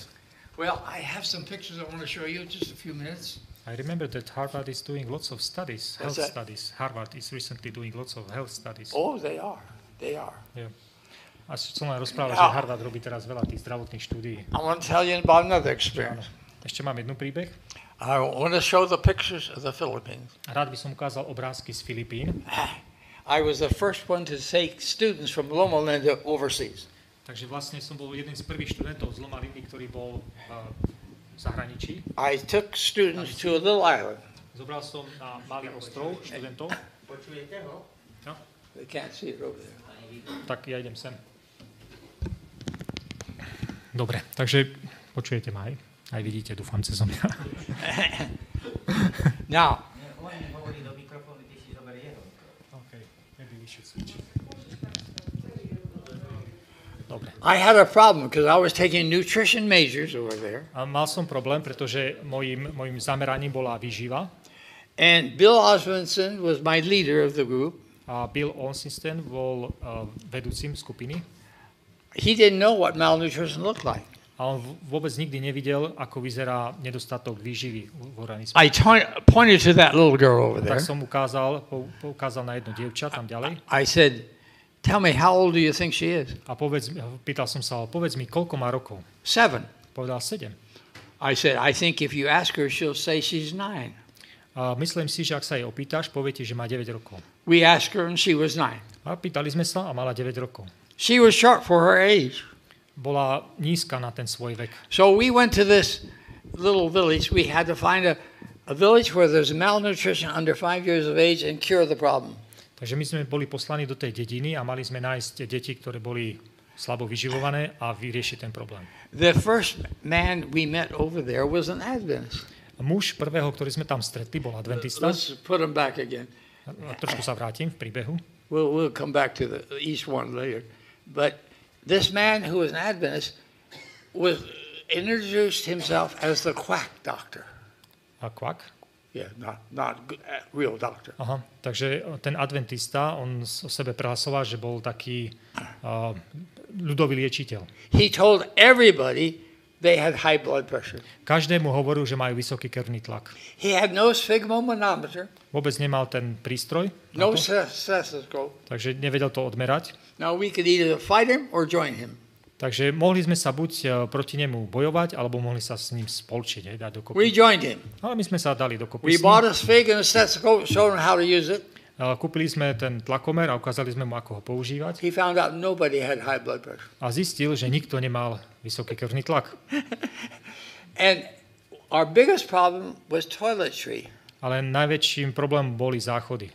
[0.60, 3.40] Well, I have some pictures I want to show you, just a few minutes.
[3.68, 6.34] I remember that Harvard is doing lots of studies, health that?
[6.34, 6.74] studies.
[6.78, 8.92] Harvard is recently doing lots of health studies.
[8.96, 9.62] oh, they are.
[10.00, 10.34] They are.
[11.46, 14.38] A som len rozprával, že Harvard robí teraz veľa tých zdravotných štúdií.
[14.50, 16.26] I want to tell you about another experience.
[16.66, 17.50] Ešte mám jednu príbeh.
[18.02, 20.34] I want to show the pictures of the Philippines.
[20.50, 22.42] Rád by som ukázal obrázky z Filipín.
[23.30, 26.90] I was the first one to take students from Loma Linda overseas.
[27.30, 30.18] Takže vlastne som bol jeden z prvých študentov z Loma Lindy, ktorý bol
[30.50, 30.50] v
[31.42, 32.04] zahraničí.
[32.18, 34.20] I took students to a little island.
[34.54, 36.70] Zobral som na malý ostrov študentov.
[38.26, 38.34] No,
[38.78, 39.80] They can't see it over there.
[40.46, 41.12] tak ja idem sem.
[43.92, 44.72] Dobre, takže
[45.12, 45.76] počujete ma aj?
[46.12, 47.24] Aj vidíte, dúfam, cez mňa.
[49.52, 49.84] Now,
[50.22, 52.24] Oni hovorí do mikrofónu, ty si zoberie jeho.
[52.88, 53.04] Okay,
[53.36, 54.16] maybe we should switch.
[57.12, 57.28] Dobre.
[57.44, 61.28] I had a problem because I was taking nutrition majors over there, A mal som
[61.28, 64.32] problém, pretože mojim, mojim zameraním bola výživa
[64.96, 67.76] and Bill Osmondson was my leader of the group.
[68.08, 71.20] a Bill Onsisten bol uh, vedúcim skupiny
[72.16, 74.04] He didn't know what malnutrition looked like.
[74.36, 74.58] a on
[74.90, 78.58] vôbec nikdy nevidel, ako vyzerá nedostatok výživy v organizme.
[78.58, 78.74] I
[79.30, 80.76] pointed to that little girl over there.
[80.76, 84.26] Tak som ukázal, pou- poukázal na jedno dievča tam ďalej I said,
[84.82, 86.34] Tell me, how old do you think she is?
[86.50, 86.90] a povedz,
[87.22, 88.98] pýtal som sa, povedz mi, koľko má rokov?
[89.22, 89.62] Seven.
[89.94, 90.50] Povedal 7.
[91.22, 93.94] I said, I think if you ask her, she'll say she's nine.
[94.58, 97.22] A myslím si, že ak sa jej opýtaš, povie ti, že má 9 rokov.
[97.46, 98.82] We asked her, and she was nine.
[99.06, 100.66] A pýtali sme sa a mala 9 rokov.
[100.98, 102.42] She was short for her age.
[102.98, 104.70] Bola nízka na ten svoj vek.
[104.90, 106.04] So we went to this
[106.58, 107.32] little village.
[107.32, 108.18] We had to find a,
[108.68, 112.36] a village where there's malnutrition under five years of age and cure the problem.
[112.82, 116.34] Takže my sme boli poslaní do tej dediny a mali sme nájsť deti, ktoré boli
[116.74, 118.82] slabo vyživované a vyriešiť ten problém.
[119.14, 122.50] The first man we met over there was an Adventist.
[122.82, 125.06] Muž prvého, ktorý sme tam stretli, bol adventista.
[125.06, 126.26] Let's put him back again.
[126.66, 128.18] A Trošku sa vrátim v príbehu.
[128.50, 130.66] We'll, we'll come back to the east one later.
[131.06, 131.38] But
[131.86, 133.38] this man who was an Adventist
[134.18, 134.42] was
[134.90, 137.46] introduced himself as the quack doctor.
[138.26, 138.81] A kvak.
[139.12, 140.00] Yeah, not not
[140.56, 141.12] real doctor.
[141.20, 145.36] Aha, takže ten adventista, on o sebe prehlasoval, že bol taký
[145.84, 146.16] uh,
[146.72, 147.68] ľudový liečiteľ.
[147.92, 149.44] He told everybody
[149.84, 151.04] they had high blood pressure.
[151.28, 153.36] Každému hovoril, že majú vysoký krvný tlak.
[153.60, 158.56] He had no sphygmomanometer, Vôbec nemal ten prístroj, no stethoscope.
[158.72, 159.92] takže nevedel to odmerať.
[160.24, 162.16] Now we could either fight him or join him.
[162.62, 166.70] Takže mohli sme sa buď uh, proti nemu bojovať, alebo mohli sa s ním spolčiť,
[166.70, 167.18] hej, dať dokopy.
[167.18, 167.82] We joined him.
[168.06, 171.02] Ale my sme sa dali dokopy We bought a sphig and a stethoscope, showed him
[171.02, 171.66] how to use it.
[171.98, 175.02] A Kúpili sme ten tlakomer a ukázali sme mu, ako ho používať.
[175.02, 176.86] He found out nobody had high blood pressure.
[177.02, 179.58] A zistil, že nikto nemal vysoký krvný tlak.
[181.02, 181.26] And
[181.90, 184.06] our biggest problem was toiletry.
[184.46, 186.54] Ale najväčším problémom boli záchody.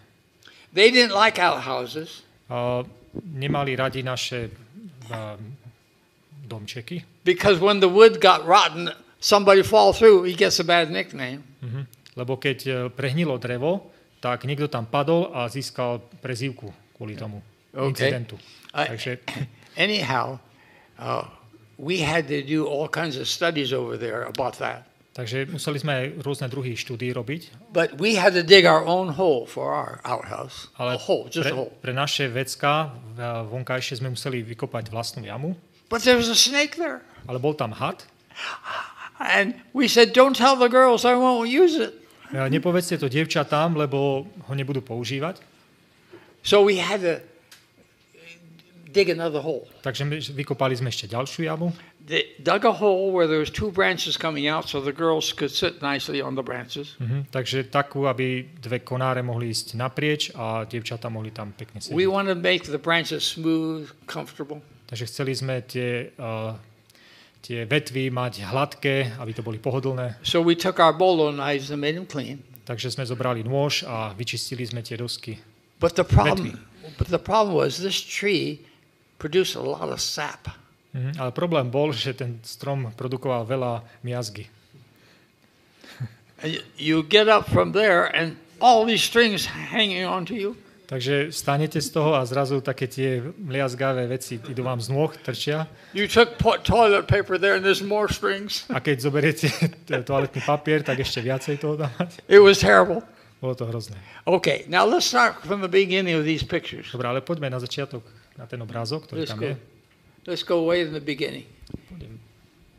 [0.71, 2.23] They didn't like outhouses.
[2.47, 2.87] A
[3.27, 4.51] nemali radi naše
[5.11, 5.35] a,
[6.47, 8.89] domčeky, Because when the wood got rotten,
[9.19, 11.43] somebody fall through, he gets a bad nickname.
[11.61, 11.87] mhm.
[12.17, 17.45] lebo keď e, prehnilo drevo, tak niekto tam padol a získal prezývku kvôli tomu
[17.77, 17.93] Okay.
[18.09, 18.41] incidentu.
[18.73, 19.13] I- Takže
[19.77, 20.41] Anyhow,
[20.97, 21.29] uh,
[21.77, 24.89] we had to do all kinds of studies over there about that.
[25.13, 29.13] Takže museli sme aj rôzne druhy štúdí robiť, But we had to dig our own
[29.13, 30.69] hole for our outhouse.
[30.77, 31.73] ale a hole, just pre, a hole.
[31.81, 32.93] pre naše vecka
[33.49, 35.53] vonkajšie sme museli vykopať vlastnú jamu,
[35.89, 37.03] But there was a snake there.
[37.29, 38.03] ale bol tam had.
[39.19, 41.95] And we said, don't tell the girls I won't use it.
[42.33, 45.41] Nepovedzte to dievčatám, lebo ho nebudú používať.
[46.43, 47.23] So we had to
[48.93, 49.67] dig another hole.
[49.83, 51.71] Takže my vykopali sme ešte ďalšiu jamu.
[52.07, 55.51] They dug a hole where there was two branches coming out so the girls could
[55.51, 56.95] sit nicely on the branches.
[57.03, 57.31] Mhm.
[57.35, 61.95] Takže takú, aby dve konáre mohli ísť naprieč a dievčatá mohli tam pekne sedieť.
[61.99, 64.63] We wanted to make the branches smooth, comfortable.
[64.87, 66.55] Takže chceli sme tie, uh,
[67.43, 70.15] tie vetvy mať hladké, aby to boli pohodlné.
[70.23, 72.43] So we took our bolo knives and made them clean.
[72.67, 75.39] Takže sme zobrali nôž a vyčistili sme tie dosky.
[75.79, 76.59] But the problem,
[76.99, 78.63] but the problem was this tree
[79.23, 80.51] produced a lot of sap.
[80.97, 81.19] Mhm.
[81.21, 84.49] Ale problém bol, že ten strom produkoval veľa miazgy.
[86.43, 90.57] And you- you get up from there and all these strings hanging onto you.
[90.87, 95.67] Takže stanete z toho a zrazu také tie mliazgavé veci idú vám z nôh, trčia.
[95.91, 98.63] You took toilet paper there and there's more strings.
[98.71, 99.51] A keď zoberiete
[100.09, 101.91] toaletný papier, tak ešte viacej toho dá.
[102.31, 103.03] It was terrible.
[103.43, 103.99] Bolo to hrozné.
[104.31, 106.87] Okay, now let's start from the beginning of these pictures.
[106.95, 108.07] Dobre, ale poďme na začiatok,
[108.39, 109.47] na ten obrázok, ktorý Let's tam go.
[109.51, 109.55] je.
[110.31, 111.51] Let's go way in the beginning.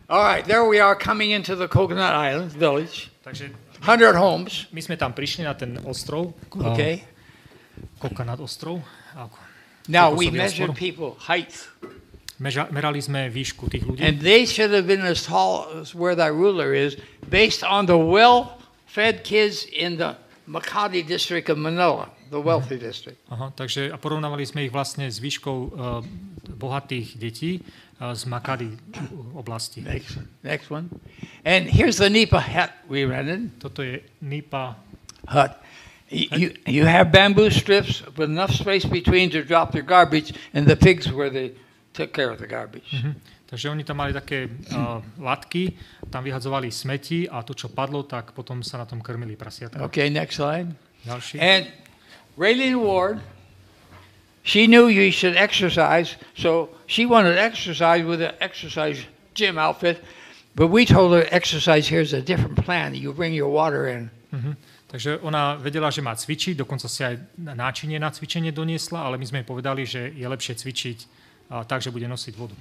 [0.08, 3.12] All right, there we are coming into the Coconut Island village.
[3.28, 3.52] Takže
[3.84, 7.04] 100 homes, my sme tam prišli na ten ostrov, okay?
[8.00, 8.82] Kokonat ostrov.
[9.16, 9.28] A
[9.88, 10.76] Now we ostrov.
[10.76, 11.56] people height,
[12.38, 13.98] Meža, merali sme výšku tých ľudí.
[14.04, 16.94] and they should have been as tall as where that ruler is,
[17.26, 20.14] based on the well-fed kids in the
[20.46, 23.18] Makati district of Manila, the wealthy district.
[23.32, 26.00] Aha, takže a porovnávali sme ich vlastne s výškou uh,
[26.52, 27.60] bohatých detí
[28.00, 28.70] uh, z Makady
[29.34, 29.82] oblasti.
[29.82, 30.88] Next, next one.
[31.44, 33.56] And here's the Nipa hut we rented.
[33.60, 34.78] Toto je Nipa.
[35.28, 35.52] Hut.
[36.10, 40.76] You, you, have bamboo strips with enough space between to drop their garbage, and the
[40.76, 41.52] pigs where they
[41.92, 42.92] took care of the garbage.
[42.92, 43.16] Hm.
[43.48, 45.72] Takže oni tam mali také uh, latky,
[46.12, 49.80] tam vyhadzovali smeti a to, čo padlo, tak potom sa na tom krmili prasiatka.
[49.88, 50.68] Okay, next slide.
[51.08, 51.40] Ďalší.
[51.40, 51.72] And
[52.36, 53.24] Raylene Ward,
[54.44, 59.00] she knew you should exercise, so she wanted to exercise with an exercise
[59.32, 60.04] gym outfit.
[60.56, 62.96] But we told her exercise here is a different plan.
[62.96, 64.12] You bring your water in.
[64.32, 64.52] Mhm.
[64.88, 69.26] Takže ona vedela, že má cvičiť, dokonca si aj náčinie na cvičenie doniesla, ale my
[69.28, 72.56] sme jej povedali, že je lepšie cvičiť uh, tak, že bude nosiť vodu.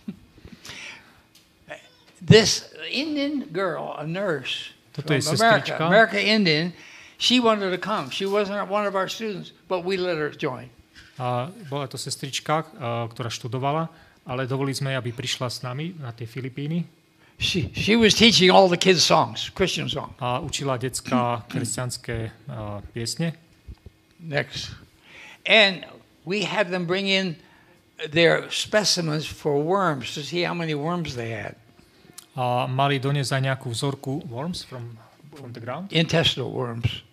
[2.19, 5.83] This Indian girl, a nurse Toto je America, sestrička.
[5.87, 6.73] America Indian,
[7.21, 8.11] she wanted to come.
[8.11, 10.73] She wasn't one of our students, but we let her join.
[11.21, 12.65] A bola to sestrička,
[13.13, 13.89] ktorá študovala,
[14.27, 16.85] ale dovolili sme aby prišla s nami na tie Filipíny
[17.39, 20.17] She, she was teaching all the kids songs, Christian songs.
[20.21, 22.81] a učila detská kresťanské uh.
[24.21, 24.73] Next.
[25.45, 25.85] And
[26.25, 27.37] we had them bring in
[28.11, 31.55] their specimens for worms to see how many worms they had.
[32.37, 34.97] A mali doniesť aj nejakú vzorku worms from,
[35.33, 35.93] from the ground.
[35.93, 37.05] Intestinal worms.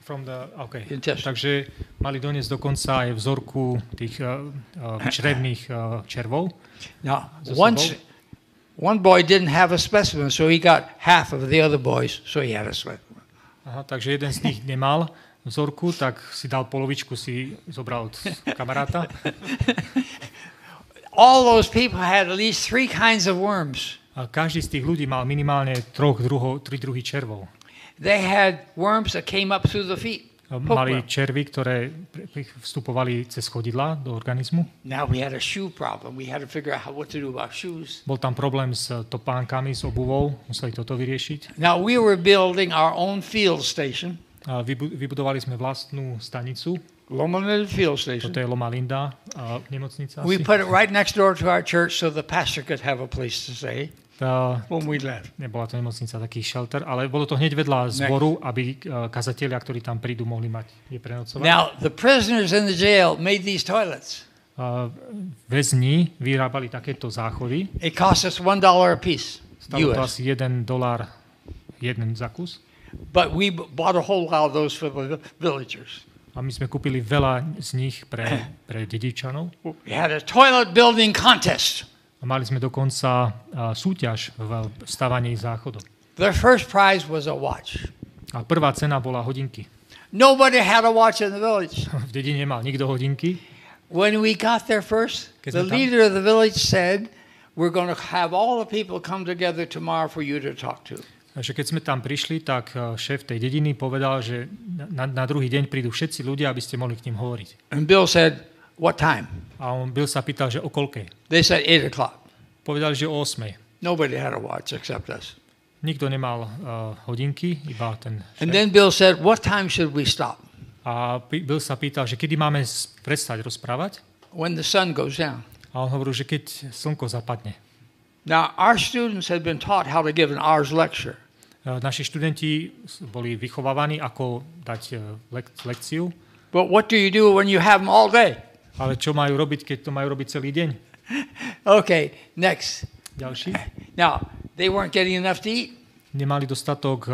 [0.00, 0.88] From the, okay.
[0.88, 1.28] Intestine.
[1.28, 1.50] Takže
[2.00, 4.48] mali doniesť dokonca aj vzorku tých uh,
[4.80, 6.56] uh, črevných uh, červov.
[7.04, 8.00] Now, once,
[8.80, 12.40] one boy didn't have a specimen, so he got half of the other boys, so
[12.40, 13.20] he had a specimen.
[13.66, 15.08] Aha, takže jeden z nich nemal
[15.44, 18.16] vzorku, tak si dal polovičku, si zobral od
[18.56, 19.06] kamaráta.
[21.12, 24.00] All those people had at least three kinds of worms.
[24.16, 27.46] A každý z tých ľudí mal minimálne troch druhov, tri druhy červov.
[28.00, 30.29] They had worms that came up through the feet.
[30.50, 31.94] Mali červy, ktoré
[32.58, 34.66] vstupovali cez chodidla do organizmu.
[34.82, 36.18] Now we had a shoe problem.
[36.18, 38.02] We had to figure out how, what to do about shoes.
[38.02, 41.54] Bol tam problém s topánkami, s obuvou, museli toto vyriešiť.
[41.54, 46.80] Now we were building our own field station, A vybudovali sme vlastnú stanicu,
[47.12, 48.30] Loma Linda Field Station.
[48.30, 50.46] toto je Loma Linda, a nemocnica We asi.
[50.46, 53.44] put it right next door to our church so the pastor could have a place
[53.46, 53.90] to stay
[54.20, 54.60] Tá,
[55.40, 59.80] nebola to nemocnica, taký shelter, ale bolo to hneď vedľa zboru, aby e, kazatelia, ktorí
[59.80, 61.40] tam prídu, mohli mať kde prenocovať.
[61.40, 64.28] Now the prisoners in the jail made these toilets.
[64.60, 64.92] A
[65.48, 67.72] väzni vyrábali takéto záchody.
[67.80, 71.08] It cost us one dollar a piece, Stalo to asi 1 dolár
[71.80, 72.60] jeden za kus.
[72.92, 76.04] But we bought a whole lot of those for the villagers.
[76.36, 79.48] A my sme kúpili veľa z nich pre, pre dedičanov.
[79.88, 81.88] We had a toilet building contest.
[82.20, 83.32] A mali sme dokonca
[83.72, 85.80] súťaž v stavaní záchodov.
[86.20, 87.80] The first prize was a watch.
[88.36, 89.64] A prvá cena bola hodinky.
[90.12, 91.88] Nobody had a watch in the village.
[92.08, 93.40] V dedine nemal nikto hodinky.
[93.90, 97.10] When we got there first, Keď the leader of the village said,
[97.58, 101.00] We're going to have all the people come together tomorrow for you to talk to.
[101.38, 104.50] že keď sme tam prišli, tak eh, šéf tej dediny povedal, že
[104.90, 107.70] na, na druhý deň prídu všetci ľudia, aby ste mohli k ním hovoriť.
[107.70, 108.49] And Bill said,
[108.80, 109.28] What time?
[109.60, 111.28] A on Bill sa pýtal, že o koľkej.
[111.28, 112.16] They said 8 o'clock.
[112.64, 113.84] Povedali, že o 8.
[113.84, 115.36] Nobody had a watch except us.
[115.84, 118.56] Nikto nemal uh, hodinky, iba ten And šéf.
[118.56, 120.40] then Bill said, What time should we stop?
[120.84, 122.64] A Bill sa pýtal, že kedy máme
[123.04, 124.00] prestať rozprávať.
[124.32, 125.44] When the sun goes down.
[125.76, 127.56] A on hovoril, že keď slnko zapadne.
[128.24, 131.16] Now, our students had been taught how to give an hour's lecture.
[131.64, 132.72] E, Naši študenti
[133.08, 134.96] boli vychovávaní, ako dať e,
[135.32, 136.12] lek- lekciu,
[136.52, 138.36] But what do you do when you have them all day?
[138.78, 140.70] Ale čo majú robiť, keď to majú robiť celý deň?
[141.66, 142.86] Okay, next.
[143.18, 143.52] Ďalší.
[143.98, 144.22] Now,
[144.56, 145.74] they weren't getting enough to eat.
[146.14, 147.12] Nemali dostatok e,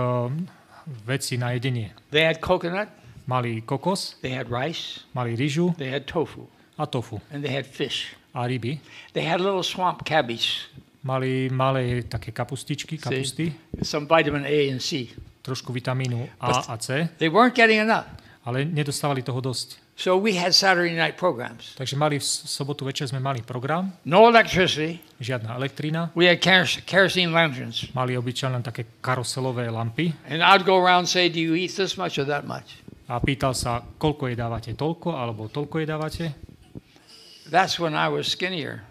[1.05, 1.93] veci na jedenie.
[2.11, 2.89] They had coconut,
[3.27, 6.47] Mali kokos, they had rice, mali rýžu they had tofu,
[6.79, 8.15] a tofu and they had fish.
[8.31, 8.79] a ryby.
[9.19, 10.71] They had little swamp cabbage,
[11.03, 13.51] Mali malé také kapustičky, kapusty,
[13.83, 15.11] some vitamin A and C.
[15.43, 18.07] trošku vitamínu A a C, They weren't getting enough.
[18.47, 19.83] ale nedostávali toho dosť.
[19.97, 21.73] So we had Saturday night programs.
[21.73, 25.01] Takže mali v sobotu večer sme mali program, No electricity.
[25.17, 27.89] žiadna elektrina, We had keros- kerosene lanterns.
[27.97, 31.97] mali obyčajne také karuselové lampy And I'd go around and say, Do you eat this
[31.97, 32.77] much or that much?
[33.09, 36.35] a pýtal sa, koľko jedávate toľko, alebo toľko jedávate.
[37.49, 38.83] That's when I was skinnier.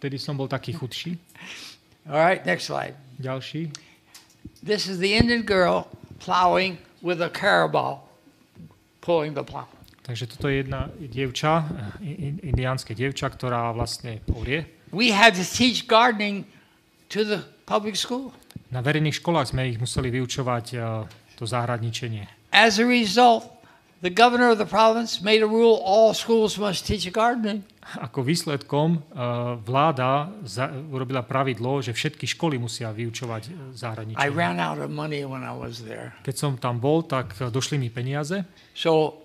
[0.00, 1.20] Vtedy som bol taký chudší.
[2.08, 2.96] All right, next slide.
[3.20, 3.68] Ďalší.
[4.64, 5.86] This is the Indian girl
[6.18, 8.02] plowing with a carabao
[9.04, 9.68] pulling the plow.
[10.04, 11.64] Takže toto je jedna dievča,
[12.04, 14.68] in- indiánske dievča, ktorá vlastne orie.
[14.92, 16.44] We had to teach gardening
[17.08, 18.36] to the public school.
[18.68, 20.80] Na verejných školách sme ich museli vyučovať eh,
[21.34, 22.28] to záhradničenie.
[22.52, 23.48] As a result,
[24.04, 27.64] the governor of the province made a rule all schools must teach gardening.
[27.96, 29.02] Ako výsledkom eh,
[29.56, 30.28] vláda
[30.92, 34.36] urobila pravidlo, že všetky školy musia vyučovať I záhradničenie.
[34.36, 36.12] ran out of money when I was there.
[36.28, 38.44] Keď som tam bol, tak došli mi peniaze,
[38.76, 39.23] So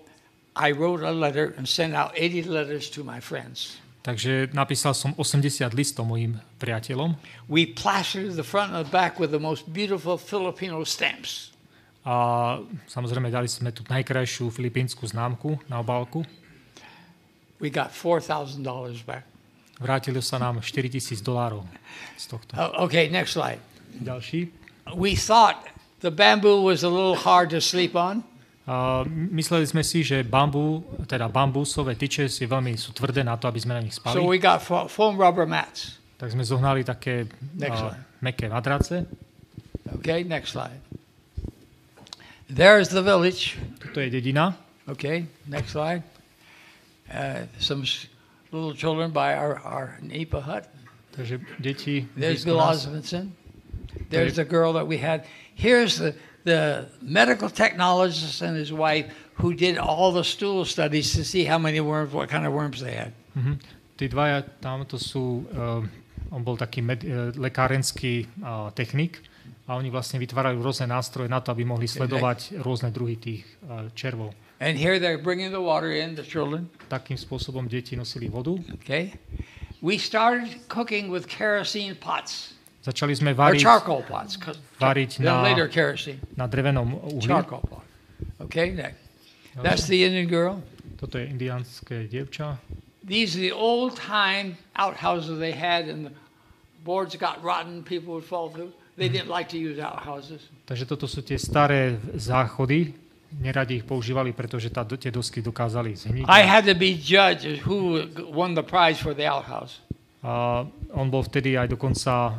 [0.56, 3.78] I wrote a letter and sent out 80 letters to my friends.
[4.00, 7.20] takže napísal som 80 listov mojim priateľom
[7.52, 11.52] We plastered the front and the back with the most beautiful Filipino stamps.
[12.00, 12.56] a
[12.88, 16.24] samozrejme dali sme tu najkrajšiu filipínsku známku na obálku.
[17.60, 18.64] We got $4,000
[19.04, 19.28] back.
[19.76, 21.68] Vrátilo sa nám 4000 dolárov
[22.16, 22.56] z tohto.
[22.56, 23.60] Oh, okay, next slide.
[24.00, 24.48] Ďalší.
[24.96, 25.60] We thought
[26.00, 28.24] the bamboo was a little hard to sleep on.
[28.68, 33.48] A mysleli sme si, že bambú, teda bambusové tyče si veľmi sú tvrdé na to,
[33.48, 34.14] aby sme na nich spali.
[34.14, 36.00] So we got fo- foam rubber mats.
[36.20, 37.24] tak sme zohnali také
[37.56, 37.96] slide.
[38.20, 39.08] meké madrace.
[40.04, 40.76] Okay, next slide.
[42.52, 43.56] There's the village.
[43.80, 44.52] Toto je dedina.
[44.84, 46.04] Okay, next slide.
[47.08, 47.82] Uh, some
[48.52, 50.68] little children by our, our Nipa hut.
[51.16, 52.06] Takže deti...
[52.14, 52.60] There's Bill.
[52.60, 53.32] Osmondson.
[54.10, 55.24] There's the girl that we had.
[55.54, 61.24] Here's the, the medical technologist and his wife who did all the stool studies to
[61.24, 63.12] see how many worms, what kind of worms they had.
[63.36, 63.58] Mhm.
[63.96, 65.44] Tí dvaja tam to sú...
[65.52, 65.84] Uh,
[66.30, 69.18] on bol taký med, uh, lekárenský uh, technik
[69.66, 73.90] a oni vlastne vytvárali rôzne nástroje na to, aby mohli sledovať rôzne druhy tých uh,
[73.98, 74.30] červov.
[74.62, 76.70] And here they're bringing the water in, the children.
[76.86, 78.54] Takým spôsobom deti nosili vodu.
[78.80, 79.16] Okay.
[79.80, 82.52] We started cooking with kerosene pots
[82.90, 83.62] Začali sme variť.
[83.62, 87.30] 'cause- variť na, later kerosene, na drevenom uhli.
[88.42, 88.74] Okay.
[89.62, 90.58] That's the Indian girl.
[90.98, 92.58] Toto je indiánske dievča.
[93.06, 96.14] These are the old time outhouses they had, and the
[96.84, 98.74] boards got rotten, people would fall through.
[99.00, 100.44] They didn't like to use outhouses.
[100.68, 102.92] Takže toto sú tie staré záchody.
[103.30, 106.24] Neradi ich používali, pretože tá, tie dosky dokázali zhniť.
[106.26, 108.02] I had to be judge who
[108.34, 109.78] won the prize for the outhouse.
[110.20, 112.34] A on bol vtedy aj dokonca uh,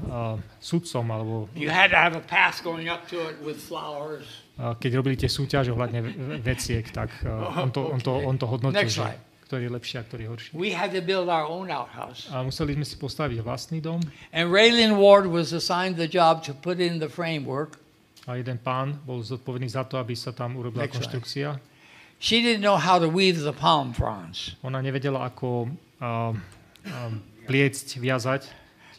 [0.61, 4.45] sudcom, alebo You had to have a path going up to it with flowers.
[4.61, 8.13] uh, keď robili tie súťaže ohľadne ve- ve- veciek, tak uh, on, to, on, to,
[8.13, 9.17] on to hodnotil, Next že
[9.49, 10.49] ktorý je lepší a ktorý je horší.
[10.55, 12.29] We had to build our own outhouse.
[12.29, 13.99] A museli sme si postaviť vlastný dom
[14.31, 17.81] And Raylin Ward was assigned the job to put in the framework.
[18.29, 21.57] a jeden pán bol zodpovedný za to, aby sa tam urobila Next konštrukcia.
[22.21, 24.53] She didn't know how to weave the palm fronds.
[24.61, 26.31] Ona nevedela, ako uh,
[26.85, 27.13] um,
[27.47, 28.43] pliecť, viazať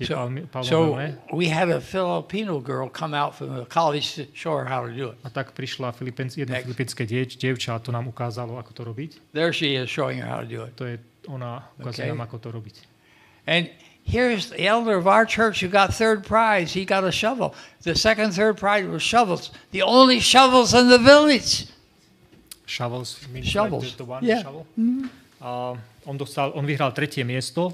[0.03, 0.26] So,
[0.66, 0.99] so
[1.32, 5.18] we had a Filipino girl come out from the college her how to do it.
[5.22, 6.66] A tak prišla Filipíns, jedno Next.
[6.66, 9.11] filipínske dieč, dievča to nám ukázalo, ako to robiť.
[9.30, 10.74] There she is showing her how to do it.
[10.74, 10.99] To je,
[11.30, 12.18] ona ukazuje Okay.
[12.18, 12.74] nám, ako to robiť.
[13.47, 13.70] And
[14.03, 16.74] here's the elder of our church who got third prize.
[16.74, 17.55] He got a shovel.
[17.86, 19.55] The second, third prize was shovels.
[19.70, 21.70] The only shovels in the village.
[22.66, 23.22] Shovels.
[23.30, 23.84] means Shovels.
[23.84, 24.43] Like the, the one Yeah.
[24.43, 24.66] shovel.
[25.38, 25.78] A
[26.11, 27.70] on, dostal, on vyhral tretie miesto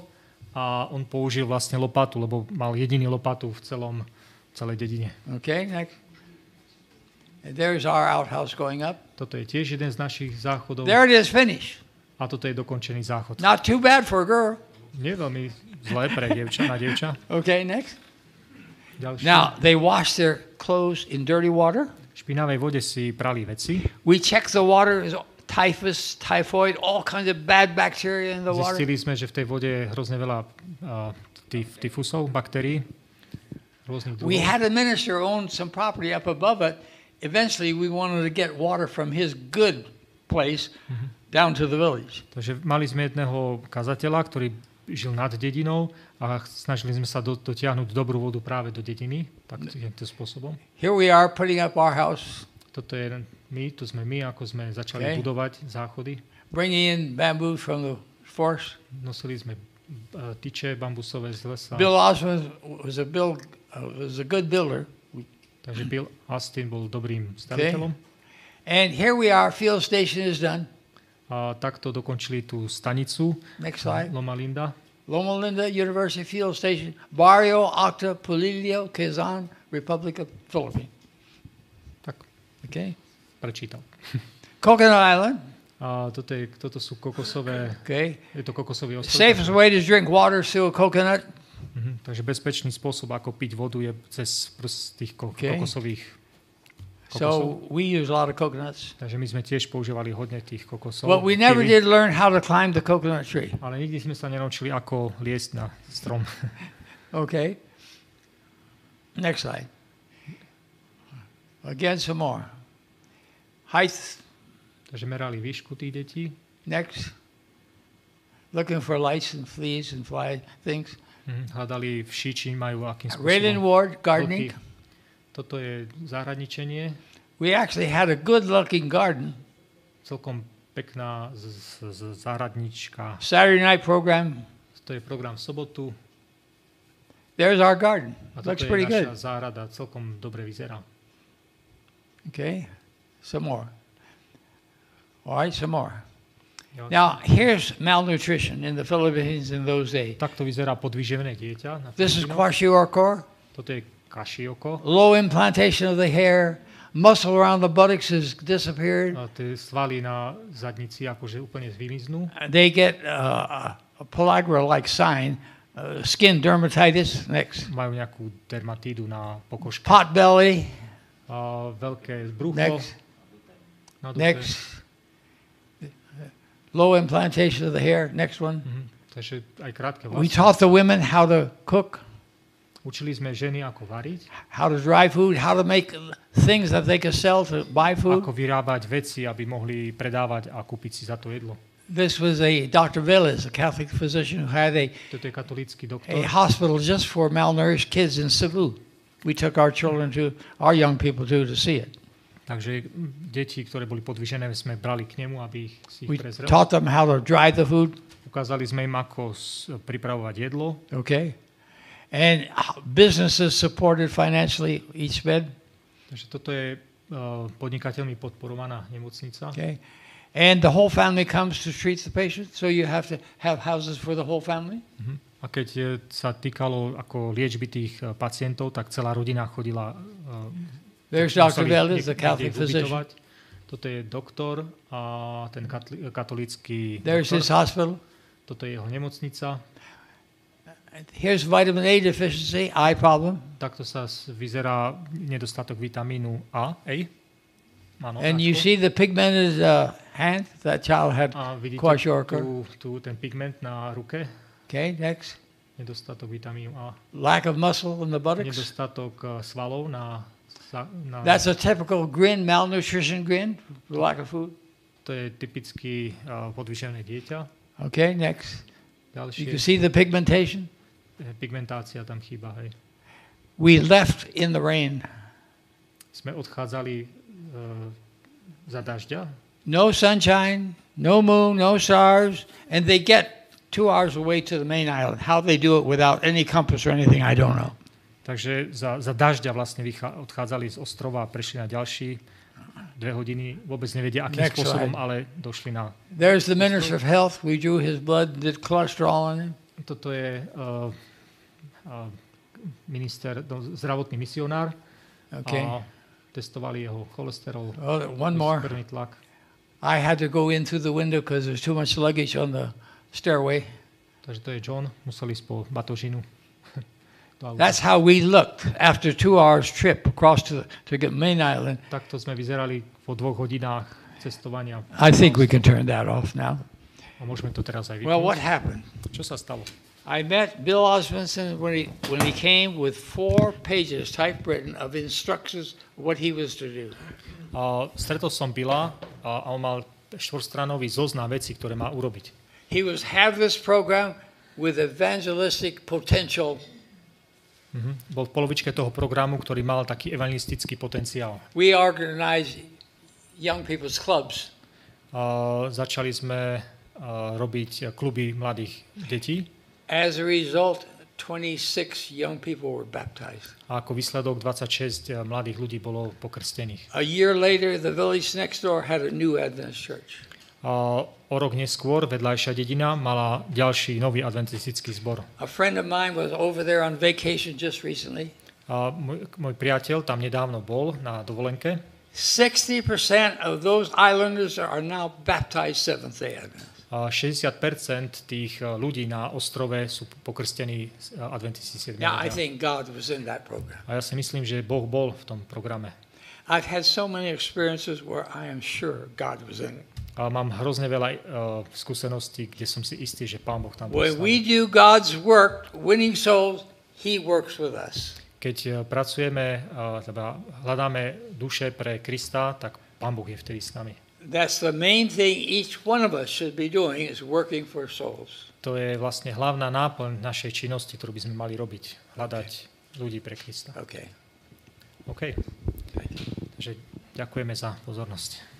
[0.53, 3.95] a on použil vlastne lopatu, lebo mal jediný lopatu v celom,
[4.57, 5.09] celej dedine.
[5.39, 5.95] Okay, next.
[7.45, 8.99] And there's our outhouse going up.
[9.15, 10.83] Toto je tiež jeden z našich záchodov.
[10.83, 11.79] There it is, finished.
[12.19, 13.39] A toto je dokončený záchod.
[13.39, 14.59] Not too bad for a girl.
[14.99, 15.47] Nie veľmi
[15.87, 17.15] zlé pre dievča, na dievča.
[17.31, 17.95] Okay, next.
[18.99, 19.23] Ďalšie.
[19.23, 21.87] Now, they wash their clothes in dirty water.
[22.11, 23.87] V špinavej vode si prali veci.
[24.03, 25.15] We check the water, is
[25.49, 28.77] typhus, typhoid, all kinds of bad bacteria in the water.
[28.77, 30.45] Zistili sme, že v tej vode je hrozne veľa
[30.85, 31.11] uh,
[31.49, 32.85] tyf, tyfusov, baktérií.
[34.21, 36.77] We had a minister own some property up above it.
[37.25, 39.89] Eventually, we wanted to get water from his good
[40.29, 40.69] place
[41.33, 42.21] down to the village.
[42.29, 44.53] Takže mali sme jedného kazateľa, ktorý
[44.85, 45.89] žil nad dedinou
[46.21, 50.53] a snažili sme sa do, dotiahnuť dobrú vodu práve do dediny, tak týmto spôsobom.
[50.77, 53.09] Here we are putting up our house, Toto je
[53.49, 55.17] my, tu sme my, ako sme začali Okay.
[55.21, 56.21] budovať záchody.
[56.49, 57.95] bringing in bamboo from the
[58.25, 58.77] forest.
[59.05, 59.53] Nosili sme
[60.13, 61.77] uh, tyče bambusové z lesa.
[61.77, 62.49] Bill Osmond
[62.81, 63.41] was a build,
[63.73, 64.85] uh, was a good builder.
[65.61, 67.93] Takže Bill Austin bol dobrým staviteľom.
[68.65, 69.49] And here we are.
[69.53, 70.65] Field station is done.
[71.29, 74.09] A takto dokončili tú stanicu Next slide.
[74.09, 74.73] Loma Linda.
[75.05, 80.89] Loma Linda University Field Station, Barrio Octa Polillo, Quezon, Republic of Philippines.
[82.05, 82.17] Tak
[82.65, 82.93] Okay.
[83.39, 83.79] Prečítal.
[84.59, 85.37] Coconut Island.
[85.79, 88.19] A toto, je, toto sú kokosové, Okay.
[88.35, 89.15] je to kokosový ostrov.
[89.15, 91.23] Safest way to drink water is through a coconut.
[91.71, 94.27] Mhm, takže bezpečný spôsob, ako piť vodu, je cez
[94.59, 95.55] prst tých ko- Okay.
[95.55, 96.03] kokosových
[97.09, 97.31] kokosov.
[97.63, 98.91] So we use a lot of coconuts.
[98.99, 101.07] Takže my sme tiež používali hodne tých kokosov.
[101.07, 103.55] But we never did learn how to climb the coconut tree.
[103.63, 106.27] Ale nikdy sme sa nenaučili, ako liesť na strom.
[107.15, 107.55] Okay.
[109.15, 109.65] Next slide.
[111.63, 112.45] Again, some more.
[113.69, 114.17] Height.
[114.89, 116.23] takže merali výšku tých detí.
[116.65, 117.13] Next.
[118.53, 120.97] Looking for lice and fleas and fly things.
[121.29, 123.61] Mhm, hľadali vši, či majú akým spôsobom.
[123.61, 124.49] Ward, gardening.
[125.29, 126.97] Toto je zahradničenie.
[127.37, 129.37] We actually had a good looking garden.
[130.01, 130.41] Celkom
[130.73, 131.53] pekná z,
[131.93, 133.21] z, záhradnička.
[133.21, 134.41] Saturday night program.
[134.89, 135.93] To je program v sobotu.
[137.37, 138.17] There's our garden.
[138.33, 139.13] A Looks pretty good.
[139.13, 139.69] záhrada.
[139.69, 140.81] Celkom dobre vyzerá.
[142.25, 142.65] Okay.
[143.29, 143.69] Some more.
[145.25, 145.93] All right, some more.
[146.89, 150.17] Now, here's malnutrition in the Philippines in those days.
[150.17, 151.93] Takto vyzerá podvyživené dieťa.
[151.93, 153.21] This is kwashiorkor,
[153.53, 154.81] Toto je kašioko.
[154.81, 156.57] low implantation of the hair,
[156.93, 159.13] muscle around the buttocks has disappeared.
[159.13, 162.31] A tie svaly na zadnici akože úplne vymiznú.
[162.49, 165.37] They get uh, a pellagra-like sign,
[165.75, 167.27] uh, skin dermatitis.
[167.29, 169.85] Next, Majú nejakú dermatídu na pokožke.
[169.85, 170.65] pot belly.
[171.27, 172.55] A veľké brucho.
[172.57, 172.95] Next,
[174.03, 174.17] dupe.
[174.17, 174.57] next.
[176.73, 178.11] Low implantation of the hair.
[178.13, 178.61] Next one.
[178.61, 179.73] Mhm.
[179.73, 181.99] Krátke We taught the women how to cook,
[182.85, 185.91] Učili sme ženy, ako variť, how to dry food, how to make
[186.47, 188.23] things that they could sell to buy food.
[188.23, 191.59] ako vyrábať veci, aby mohli predávať a kúpiť si za to jedlo.
[191.91, 193.01] This was a Dr.
[193.03, 196.15] Velez, a Catholic physician who had a, Toto je katolícky doktor.
[196.15, 198.79] a hospital just for malnourished kids in Cebu.
[199.27, 200.31] We took our children to,
[200.63, 201.98] our young people to, to see it.
[202.49, 202.81] Takže
[203.29, 206.49] deti, ktoré boli podvyžené, sme brali k nemu, aby ich, si ich We prezrel.
[206.49, 210.81] taught them how to dry the food, Ukázali sme im, ako s- pripravovať jedlo.
[210.89, 211.37] okay?
[212.09, 212.49] And
[212.83, 215.45] businesses supported financially each bed,
[216.09, 219.53] Takže toto je uh, podnikateľmi podporovaná nemocnica.
[219.53, 219.77] okay?
[220.33, 223.97] And the whole family comes to treat the patient, so you have to have houses
[223.97, 224.81] for the whole family.
[224.97, 225.21] Mhm.
[225.39, 229.93] A keď eh, sa týkalo ako liečby tých eh, pacientov, tak celá rodina chodila.
[229.93, 230.78] eh,
[231.11, 231.65] There's Dr.
[231.65, 233.05] Velez, the Catholic physician.
[233.69, 235.67] Toto je doktor a ten
[236.11, 237.99] katolícky There's his hospital.
[238.45, 239.61] Toto je jeho nemocnica.
[241.13, 243.37] Here's vitamin A deficiency, eye problem.
[243.61, 246.73] Takto sa vyzerá nedostatok vitamínu A.
[246.81, 246.95] A.
[248.01, 251.35] Áno, And you see the pigmented uh, hand that child had.
[251.37, 252.41] a vidíte kwashiorkor.
[252.41, 254.25] tu, tu ten pigment na ruke.
[254.65, 255.37] Okay, next.
[255.77, 256.95] Nedostatok vitamínu A.
[257.13, 258.49] Lack of muscle in the buttocks.
[258.49, 260.25] Nedostatok eh, svalov na,
[260.69, 263.57] sa- na That's a typical grin, malnutrition grin,
[263.89, 264.53] lack of food.
[265.05, 267.47] to je typicky uh, podvyžené dieťa.
[267.89, 268.61] Okay, next.
[269.15, 270.69] You can see the pigmentation.
[271.19, 272.53] eh, pigmentácia tam chýba.
[272.61, 272.69] Hej.
[273.57, 275.01] We left in the rain.
[276.13, 277.07] Sme odchádzali
[277.55, 277.89] uh,
[278.69, 279.27] za dažďa,
[279.65, 284.87] No sunshine, no moon, no stars, and they get two hours away to the main
[284.89, 285.21] island.
[285.21, 287.73] How they do it without any compass or anything, I don't know.
[288.29, 289.81] Takže za, za dažďa vlastne
[290.21, 292.21] odchádzali z ostrova a prešli na ďalší
[292.93, 293.57] dve hodiny.
[293.65, 295.01] Vôbec nevedia, akým Next spôsobom, slide.
[295.01, 295.89] ale došli na...
[296.13, 297.41] There's the minister of health.
[297.41, 299.51] We drew his blood, did cholesterol on him.
[299.81, 300.93] Toto je uh,
[301.89, 302.05] uh,
[302.85, 304.77] minister, no, zdravotný misionár.
[305.33, 305.65] Okay.
[305.65, 305.81] A
[306.29, 308.61] testovali jeho cholesterol, Oh, one more.
[308.61, 309.17] krvný tlak.
[309.81, 312.69] I had to go in through the window because there's too much luggage on the
[313.09, 313.65] stairway.
[314.21, 316.21] Takže to je John, museli ísť po batožinu.
[317.39, 321.79] That's how we looked after two hours trip across to, to get main island.
[321.87, 323.87] Takto sme vyzerali po dvoch hodinách
[324.19, 324.83] cestovania.
[324.99, 326.59] I think we can turn that off now.
[327.19, 328.43] A môžeme to teraz aj Well, what vypnúť.
[328.43, 328.83] happened?
[329.15, 329.63] Čo sa stalo?
[330.03, 335.79] I met Bill Osmondson when he, when he came with four pages typewritten of instructions
[335.95, 336.91] what he was to do.
[337.55, 338.91] A stretol som Billa
[339.23, 339.79] a on mal
[340.11, 342.35] štvorstranový zoznam vecí, ktoré má urobiť.
[342.67, 344.17] He was have this program
[344.59, 346.59] with evangelistic potential.
[347.69, 347.91] Mhm.
[348.13, 351.37] Bol v polovičke toho programu, ktorý mal taký evangelistický potenciál.
[351.53, 352.57] We organized
[353.37, 354.49] young people's clubs.
[355.13, 356.61] A začali sme a,
[357.37, 359.45] robiť kluby mladých detí
[359.89, 360.85] As a result,
[361.17, 363.57] 26 young people were baptized.
[363.67, 366.93] a ako výsledok 26 mladých ľudí bolo pokrstených.
[366.93, 370.21] A year later, the village next door had a new Adventist church.
[370.63, 375.23] O rok neskôr vedľajšia dedina mala ďalší nový adventistický zbor.
[375.39, 378.33] A friend of mine was over there on vacation just recently.
[378.65, 381.79] A môj, môj priateľ tam nedávno bol na dovolenke
[382.13, 386.79] 60% of those islanders are now baptized Seventh day Adventists.
[386.89, 392.01] a 60% tých e, ľudí na ostrove sú pokrstení z, e, adventisti 7.
[392.01, 393.77] Now, I think God was in that program.
[393.85, 395.93] A ja si myslím, že Boh bol v tom programe.
[396.49, 399.98] I've had so many experiences where I am sure God was in it.
[400.19, 401.17] A mám hrozne veľa uh,
[401.71, 404.51] skúseností, kde som si istý, že Pán Boh tam bol s When we nami.
[404.51, 406.67] do God's work, winning souls,
[406.99, 408.19] He works with us.
[408.43, 410.35] Keď uh, pracujeme, uh, teda
[410.67, 413.95] hľadáme duše pre Krista, tak Pán Boh je vtedy s nami.
[414.19, 418.51] That's the main thing each one of us should be doing is working for souls.
[418.67, 422.19] To je vlastne hlavná náplň našej činnosti, ktorú by sme mali robiť.
[422.19, 422.49] Hľadať
[422.99, 423.71] ľudí pre Krista.
[423.79, 424.11] Okay.
[425.07, 425.31] OK.
[426.59, 426.75] Takže
[427.15, 428.58] ďakujeme za pozornosť.